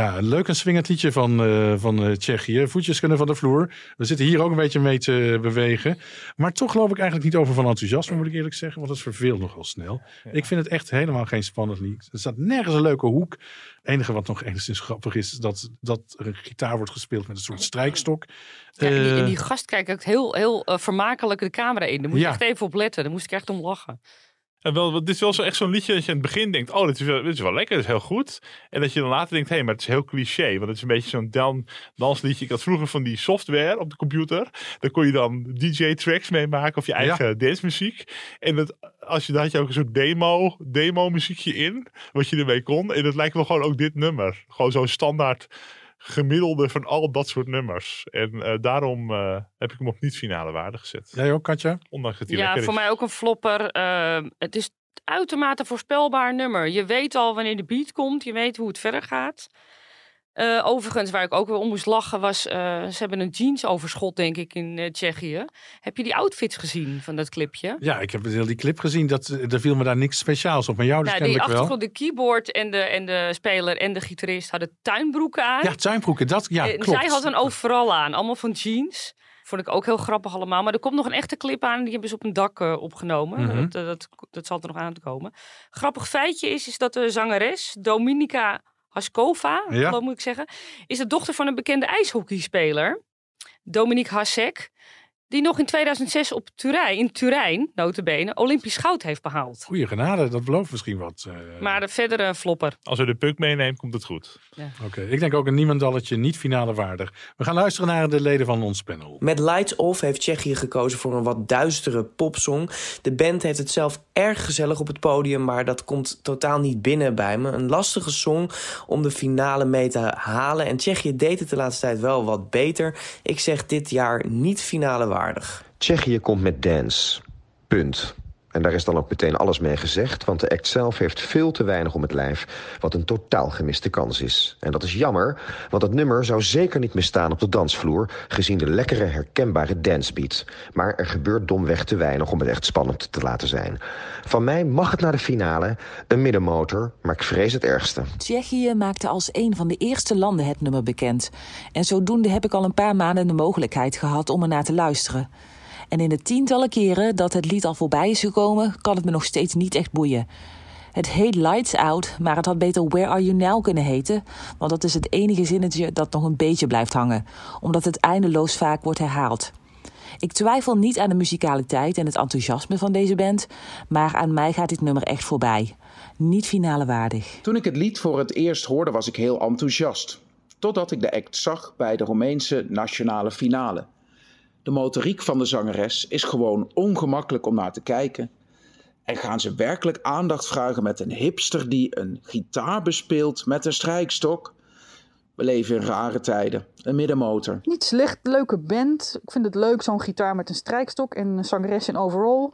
Ja, 0.00 0.16
een 0.18 0.28
leuk 0.28 0.48
en 0.48 0.56
swingend 0.56 0.88
liedje 0.88 1.12
van, 1.12 1.42
eh, 1.44 1.74
van 1.76 2.04
eh, 2.04 2.12
Tsjechië. 2.12 2.66
Voetjes 2.66 3.00
kunnen 3.00 3.18
van 3.18 3.26
de 3.26 3.34
vloer. 3.34 3.72
We 3.96 4.04
zitten 4.04 4.26
hier 4.26 4.42
ook 4.42 4.50
een 4.50 4.56
beetje 4.56 4.80
mee 4.80 4.98
te 4.98 5.38
bewegen. 5.42 5.98
Maar 6.36 6.52
toch 6.52 6.70
geloof 6.72 6.90
ik 6.90 6.98
eigenlijk 6.98 7.24
niet 7.24 7.36
over 7.40 7.54
van 7.54 7.66
enthousiasme, 7.66 8.16
moet 8.16 8.26
ik 8.26 8.32
eerlijk 8.32 8.54
zeggen. 8.54 8.78
Want 8.80 8.92
het 8.92 9.02
verveelt 9.02 9.40
nogal 9.40 9.64
snel. 9.64 10.02
Ik 10.32 10.44
vind 10.44 10.62
het 10.62 10.72
echt 10.72 10.90
helemaal 10.90 11.24
geen 11.24 11.42
spannend 11.42 11.80
lied. 11.80 12.08
Er 12.12 12.18
staat 12.18 12.36
nergens 12.36 12.74
een 12.74 12.82
leuke 12.82 13.06
hoek. 13.06 13.32
Het 13.32 13.92
enige 13.94 14.12
wat 14.12 14.26
nog 14.26 14.42
enigszins 14.44 14.80
grappig 14.80 15.14
is, 15.14 15.32
is 15.32 15.38
dat, 15.38 15.70
dat 15.80 16.14
er 16.18 16.26
een 16.26 16.34
gitaar 16.34 16.76
wordt 16.76 16.92
gespeeld 16.92 17.26
met 17.28 17.36
een 17.36 17.42
soort 17.42 17.62
strijkstok. 17.62 18.24
Ja, 18.72 18.86
en, 18.86 19.02
die, 19.02 19.10
en 19.12 19.18
Eh, 19.20 19.26
die 19.26 19.36
gast 19.36 19.64
kijkt 19.64 19.90
ook 19.90 20.02
heel, 20.02 20.34
heel 20.34 20.62
vermakelijk 20.66 21.40
de 21.40 21.50
camera 21.50 21.86
in. 21.86 22.00
Daar 22.00 22.10
moet 22.10 22.18
je 22.18 22.24
Ja. 22.24 22.30
echt 22.30 22.40
even 22.40 22.66
op 22.66 22.74
letten. 22.74 23.02
Daar 23.02 23.12
moest 23.12 23.24
ik 23.24 23.32
echt 23.32 23.50
om 23.50 23.60
lachen. 23.60 24.00
En 24.60 24.74
wel, 24.74 24.92
dit 24.92 25.08
is 25.08 25.20
wel 25.20 25.32
zo 25.32 25.42
echt 25.42 25.56
zo'n 25.56 25.70
liedje 25.70 25.94
dat 25.94 26.04
je 26.04 26.10
aan 26.12 26.18
het 26.18 26.26
begin 26.26 26.50
denkt, 26.50 26.70
oh, 26.70 26.86
dit 26.86 27.00
is 27.00 27.06
wel, 27.06 27.22
dit 27.22 27.32
is 27.34 27.40
wel 27.40 27.52
lekker, 27.52 27.76
dit 27.76 27.84
is 27.84 27.90
heel 27.90 28.00
goed. 28.00 28.42
En 28.70 28.80
dat 28.80 28.92
je 28.92 29.00
dan 29.00 29.08
later 29.08 29.34
denkt, 29.34 29.48
hé, 29.48 29.54
hey, 29.54 29.64
maar 29.64 29.74
het 29.74 29.82
is 29.82 29.88
heel 29.88 30.04
cliché. 30.04 30.52
Want 30.52 30.66
het 30.66 30.76
is 30.76 30.82
een 30.82 30.88
beetje 30.88 31.08
zo'n 31.08 31.30
dan, 31.30 31.66
dansliedje. 31.96 32.44
Ik 32.44 32.50
had 32.50 32.62
vroeger 32.62 32.86
van 32.86 33.02
die 33.02 33.16
software 33.16 33.78
op 33.78 33.90
de 33.90 33.96
computer. 33.96 34.48
Daar 34.78 34.90
kon 34.90 35.06
je 35.06 35.12
dan 35.12 35.44
DJ-tracks 35.52 36.30
mee 36.30 36.46
maken 36.46 36.76
of 36.76 36.86
je 36.86 36.92
eigen 36.92 37.38
dancemuziek. 37.38 38.04
En 38.38 38.56
dat, 38.56 38.76
als 39.00 39.26
je, 39.26 39.32
daar 39.32 39.42
had 39.42 39.52
je 39.52 39.58
ook 39.58 39.68
een 39.68 39.74
soort 39.74 39.94
demo, 39.94 40.56
demo 40.58 41.10
muziekje 41.10 41.54
in, 41.54 41.86
wat 42.12 42.28
je 42.28 42.36
ermee 42.36 42.62
kon. 42.62 42.94
En 42.94 43.02
dat 43.02 43.14
lijkt 43.14 43.34
wel 43.34 43.44
gewoon 43.44 43.62
ook 43.62 43.78
dit 43.78 43.94
nummer. 43.94 44.44
Gewoon 44.48 44.72
zo'n 44.72 44.88
standaard 44.88 45.48
gemiddelde 46.02 46.68
van 46.68 46.84
al 46.84 47.10
dat 47.10 47.28
soort 47.28 47.46
nummers. 47.46 48.04
En 48.10 48.42
eh, 48.42 48.54
daarom 48.60 49.10
eh, 49.10 49.36
heb 49.58 49.72
ik 49.72 49.78
hem 49.78 49.88
op 49.88 50.00
niet-finale 50.00 50.52
waarde 50.52 50.78
gezet. 50.78 51.12
Jij 51.14 51.32
ook, 51.32 51.44
Katja? 51.44 51.78
Ondanks 51.90 52.18
dat 52.18 52.28
hij 52.28 52.36
Ja, 52.38 52.52
voor 52.52 52.72
is. 52.72 52.78
mij 52.78 52.90
ook 52.90 53.00
een 53.00 53.08
flopper. 53.08 53.70
Eh, 53.70 54.22
het 54.38 54.56
is 54.56 54.70
uitermate 55.04 55.64
voorspelbaar 55.64 56.34
nummer. 56.34 56.68
Je 56.68 56.84
weet 56.84 57.14
al 57.14 57.34
wanneer 57.34 57.56
de 57.56 57.64
beat 57.64 57.92
komt. 57.92 58.24
Je 58.24 58.32
weet 58.32 58.56
hoe 58.56 58.68
het 58.68 58.78
verder 58.78 59.02
gaat. 59.02 59.46
Eh, 60.32 60.60
overigens, 60.64 61.10
waar 61.10 61.22
ik 61.22 61.34
ook 61.34 61.48
weer 61.48 61.56
om 61.56 61.68
moest 61.68 61.86
lachen, 61.86 62.20
was... 62.20 62.46
eh, 62.46 62.86
ze 62.86 62.96
hebben 62.98 63.20
een 63.20 63.28
jeansoverschot, 63.28 64.16
denk 64.16 64.36
ik, 64.36 64.54
in 64.54 64.78
eh, 64.78 64.90
Tsjechië. 64.90 65.44
Heb 65.80 65.96
je 65.96 66.02
die 66.02 66.16
outfits 66.16 66.56
gezien 66.56 67.00
van 67.02 67.16
dat 67.16 67.28
clipje? 67.28 67.76
Ja, 67.80 68.00
ik 68.00 68.10
heb 68.10 68.24
heel 68.24 68.46
die 68.46 68.56
clip 68.56 68.78
gezien. 68.78 69.06
Dat, 69.06 69.28
er 69.28 69.60
viel 69.60 69.74
me 69.74 69.84
daar 69.84 69.96
niks 69.96 70.18
speciaals 70.18 70.68
op. 70.68 70.76
Maar 70.76 70.86
jou 70.86 71.02
dus 71.02 71.12
nou, 71.12 71.24
die 71.24 71.32
kennelijk 71.32 71.58
wel. 71.58 71.62
achtergrond, 71.62 71.94
de 71.94 72.04
keyboard 72.04 72.52
en 72.52 72.70
de, 72.70 72.78
en 72.78 73.06
de 73.06 73.28
speler 73.32 73.76
en 73.76 73.92
de 73.92 74.00
gitarist 74.00 74.50
hadden 74.50 74.78
tuinbroeken 74.82 75.44
aan. 75.44 75.62
Ja, 75.62 75.74
tuinbroeken. 75.74 76.26
Dat, 76.26 76.46
ja, 76.48 76.68
En 76.68 76.78
klopt. 76.78 77.00
Zij 77.00 77.08
had 77.08 77.24
een 77.24 77.36
overal 77.36 77.94
aan, 77.94 78.14
allemaal 78.14 78.36
van 78.36 78.50
jeans. 78.50 79.14
Vond 79.42 79.60
ik 79.60 79.74
ook 79.74 79.84
heel 79.84 79.96
grappig 79.96 80.34
allemaal. 80.34 80.62
Maar 80.62 80.72
er 80.72 80.80
komt 80.80 80.94
nog 80.94 81.06
een 81.06 81.12
echte 81.12 81.36
clip 81.36 81.64
aan. 81.64 81.82
Die 81.82 81.90
hebben 81.90 82.08
ze 82.08 82.14
op 82.14 82.24
een 82.24 82.32
dak 82.32 82.60
opgenomen. 82.60 83.40
Mhm. 83.40 83.68
dat, 83.68 83.72
dat, 83.72 84.08
dat 84.30 84.46
zal 84.46 84.60
er 84.60 84.68
nog 84.68 84.76
aan 84.76 84.92
te 84.92 85.00
komen. 85.00 85.32
Grappig 85.70 86.08
feitje 86.08 86.48
is, 86.48 86.68
is 86.68 86.78
dat 86.78 86.92
de 86.92 87.10
zangeres 87.10 87.76
Dominika 87.80 88.60
Haskova, 88.90 89.64
Ja. 89.70 90.00
moet 90.00 90.12
ik 90.12 90.20
zeggen, 90.20 90.46
is 90.86 90.98
de 90.98 91.06
dochter 91.06 91.34
van 91.34 91.46
een 91.46 91.54
bekende 91.54 91.86
ijshockeyspeler. 91.86 93.00
Dominique 93.62 94.14
Hasek. 94.14 94.70
Die 95.30 95.42
nog 95.42 95.58
in 95.58 95.66
2006 95.66 96.32
op 96.32 96.48
Turijn, 96.54 96.98
in 96.98 97.12
Turijn, 97.12 97.70
notabene, 97.74 98.34
Olympisch 98.34 98.76
goud 98.76 99.02
heeft 99.02 99.22
behaald. 99.22 99.64
Goeie 99.64 99.86
genade, 99.86 100.28
dat 100.28 100.44
belooft 100.44 100.70
misschien 100.70 100.98
wat. 100.98 101.26
eh. 101.28 101.60
Maar 101.60 101.80
de 101.80 101.88
verdere 101.88 102.34
flopper. 102.34 102.76
Als 102.82 102.98
we 102.98 103.04
de 103.04 103.14
puck 103.14 103.38
meeneemt, 103.38 103.78
komt 103.78 103.94
het 103.94 104.04
goed. 104.04 104.38
Oké, 104.84 105.00
ik 105.00 105.20
denk 105.20 105.34
ook 105.34 105.46
een 105.46 105.54
niemandalletje 105.54 106.16
niet 106.16 106.38
finale 106.38 106.74
waardig. 106.74 107.12
We 107.36 107.44
gaan 107.44 107.54
luisteren 107.54 107.88
naar 107.88 108.08
de 108.08 108.20
leden 108.20 108.46
van 108.46 108.62
ons 108.62 108.82
panel. 108.82 109.16
Met 109.20 109.38
Lights 109.38 109.76
Off 109.76 110.00
heeft 110.00 110.20
Tsjechië 110.20 110.54
gekozen 110.54 110.98
voor 110.98 111.14
een 111.16 111.22
wat 111.22 111.48
duistere 111.48 112.04
popsong. 112.04 112.70
De 113.02 113.12
band 113.12 113.42
heeft 113.42 113.58
het 113.58 113.70
zelf 113.70 114.02
erg 114.12 114.44
gezellig 114.44 114.80
op 114.80 114.86
het 114.86 115.00
podium, 115.00 115.44
maar 115.44 115.64
dat 115.64 115.84
komt 115.84 116.24
totaal 116.24 116.58
niet 116.60 116.82
binnen 116.82 117.14
bij 117.14 117.38
me. 117.38 117.50
Een 117.50 117.68
lastige 117.68 118.10
song 118.10 118.50
om 118.86 119.02
de 119.02 119.10
finale 119.10 119.64
mee 119.64 119.88
te 119.88 120.12
halen. 120.16 120.66
En 120.66 120.76
Tsjechië 120.76 121.16
deed 121.16 121.40
het 121.40 121.48
de 121.50 121.56
laatste 121.56 121.80
tijd 121.86 122.00
wel 122.00 122.24
wat 122.24 122.50
beter. 122.50 122.98
Ik 123.22 123.40
zeg 123.40 123.66
dit 123.66 123.90
jaar 123.90 124.24
niet 124.28 124.60
finale 124.60 125.06
waardig. 125.06 125.18
Tsjechië 125.78 126.18
komt 126.18 126.42
met 126.42 126.62
dance. 126.62 127.20
Punt. 127.68 128.14
En 128.50 128.62
daar 128.62 128.72
is 128.72 128.84
dan 128.84 128.96
ook 128.96 129.10
meteen 129.10 129.36
alles 129.36 129.58
mee 129.58 129.76
gezegd, 129.76 130.24
want 130.24 130.40
de 130.40 130.48
act 130.48 130.66
zelf 130.66 130.98
heeft 130.98 131.20
veel 131.20 131.50
te 131.50 131.64
weinig 131.64 131.94
om 131.94 132.02
het 132.02 132.12
lijf, 132.12 132.46
wat 132.80 132.94
een 132.94 133.04
totaal 133.04 133.50
gemiste 133.50 133.88
kans 133.88 134.20
is. 134.20 134.56
En 134.60 134.72
dat 134.72 134.82
is 134.82 134.94
jammer, 134.94 135.40
want 135.70 135.82
het 135.82 135.92
nummer 135.92 136.24
zou 136.24 136.42
zeker 136.42 136.80
niet 136.80 136.94
misstaan 136.94 137.32
op 137.32 137.40
de 137.40 137.48
dansvloer, 137.48 138.10
gezien 138.28 138.58
de 138.58 138.70
lekkere, 138.70 139.04
herkenbare 139.04 139.80
dancebeat. 139.80 140.44
Maar 140.72 140.94
er 140.94 141.06
gebeurt 141.06 141.48
domweg 141.48 141.84
te 141.84 141.96
weinig 141.96 142.30
om 142.32 142.38
het 142.38 142.48
echt 142.48 142.64
spannend 142.64 143.12
te 143.12 143.20
laten 143.20 143.48
zijn. 143.48 143.78
Van 144.24 144.44
mij 144.44 144.64
mag 144.64 144.90
het 144.90 145.00
naar 145.00 145.12
de 145.12 145.18
finale, 145.18 145.76
een 146.06 146.22
middenmotor, 146.22 146.92
maar 147.02 147.14
ik 147.14 147.22
vrees 147.22 147.52
het 147.52 147.64
ergste. 147.64 148.02
Tsjechië 148.16 148.74
maakte 148.74 149.08
als 149.08 149.28
een 149.32 149.56
van 149.56 149.68
de 149.68 149.76
eerste 149.76 150.16
landen 150.16 150.46
het 150.46 150.60
nummer 150.60 150.82
bekend. 150.82 151.30
En 151.72 151.84
zodoende 151.84 152.28
heb 152.28 152.44
ik 152.44 152.54
al 152.54 152.64
een 152.64 152.74
paar 152.74 152.96
maanden 152.96 153.26
de 153.26 153.32
mogelijkheid 153.32 153.96
gehad 153.96 154.30
om 154.30 154.42
ernaar 154.42 154.64
te 154.64 154.72
luisteren. 154.72 155.28
En 155.90 156.00
in 156.00 156.08
de 156.08 156.22
tientallen 156.22 156.68
keren 156.68 157.16
dat 157.16 157.32
het 157.32 157.50
lied 157.50 157.64
al 157.64 157.74
voorbij 157.74 158.10
is 158.10 158.20
gekomen, 158.20 158.74
kan 158.80 158.96
het 158.96 159.04
me 159.04 159.10
nog 159.10 159.24
steeds 159.24 159.54
niet 159.54 159.74
echt 159.74 159.92
boeien. 159.92 160.28
Het 160.92 161.08
heet 161.08 161.34
Lights 161.34 161.74
Out, 161.74 162.16
maar 162.20 162.36
het 162.36 162.46
had 162.46 162.58
beter 162.58 162.88
Where 162.88 163.06
Are 163.06 163.24
You 163.24 163.36
Now 163.36 163.62
kunnen 163.62 163.84
heten, 163.84 164.24
want 164.58 164.70
dat 164.70 164.84
is 164.84 164.94
het 164.94 165.12
enige 165.12 165.44
zinnetje 165.44 165.92
dat 165.92 166.12
nog 166.12 166.24
een 166.24 166.36
beetje 166.36 166.66
blijft 166.66 166.92
hangen, 166.92 167.26
omdat 167.60 167.84
het 167.84 168.00
eindeloos 168.00 168.56
vaak 168.56 168.82
wordt 168.82 168.98
herhaald. 168.98 169.52
Ik 170.18 170.32
twijfel 170.32 170.74
niet 170.74 170.98
aan 170.98 171.08
de 171.08 171.14
muzikaliteit 171.14 171.98
en 171.98 172.06
het 172.06 172.16
enthousiasme 172.16 172.78
van 172.78 172.92
deze 172.92 173.14
band, 173.14 173.46
maar 173.88 174.16
aan 174.16 174.34
mij 174.34 174.52
gaat 174.52 174.68
dit 174.68 174.80
nummer 174.80 175.02
echt 175.02 175.24
voorbij. 175.24 175.76
Niet 176.16 176.46
finale 176.46 176.86
waardig. 176.86 177.38
Toen 177.42 177.56
ik 177.56 177.64
het 177.64 177.76
lied 177.76 177.98
voor 177.98 178.18
het 178.18 178.34
eerst 178.34 178.64
hoorde, 178.64 178.90
was 178.90 179.08
ik 179.08 179.16
heel 179.16 179.40
enthousiast. 179.40 180.20
Totdat 180.58 180.90
ik 180.90 181.00
de 181.00 181.12
act 181.12 181.36
zag 181.36 181.74
bij 181.76 181.96
de 181.96 182.04
Romeinse 182.04 182.66
nationale 182.68 183.30
finale. 183.30 183.84
De 184.62 184.70
motoriek 184.70 185.22
van 185.22 185.38
de 185.38 185.44
zangeres 185.44 186.06
is 186.06 186.22
gewoon 186.22 186.70
ongemakkelijk 186.74 187.46
om 187.46 187.54
naar 187.54 187.72
te 187.72 187.80
kijken. 187.80 188.30
En 189.04 189.16
gaan 189.16 189.40
ze 189.40 189.54
werkelijk 189.54 189.98
aandacht 190.02 190.46
vragen 190.46 190.82
met 190.82 191.00
een 191.00 191.12
hipster 191.12 191.68
die 191.68 191.98
een 192.00 192.18
gitaar 192.22 192.82
bespeelt 192.82 193.46
met 193.46 193.64
een 193.64 193.72
strijkstok? 193.72 194.54
We 195.40 195.46
leven 195.46 195.76
in 195.76 195.82
rare 195.82 196.20
tijden. 196.20 196.64
Een 196.82 196.94
middenmotor. 196.94 197.60
Niet 197.62 197.84
slecht, 197.84 198.18
leuke 198.22 198.58
band. 198.58 199.18
Ik 199.22 199.30
vind 199.30 199.44
het 199.44 199.54
leuk, 199.54 199.82
zo'n 199.82 200.00
gitaar 200.00 200.36
met 200.36 200.48
een 200.48 200.54
strijkstok 200.54 201.14
en 201.14 201.26
een 201.26 201.44
zangeres 201.44 201.88
in 201.88 201.96
overall. 201.96 202.50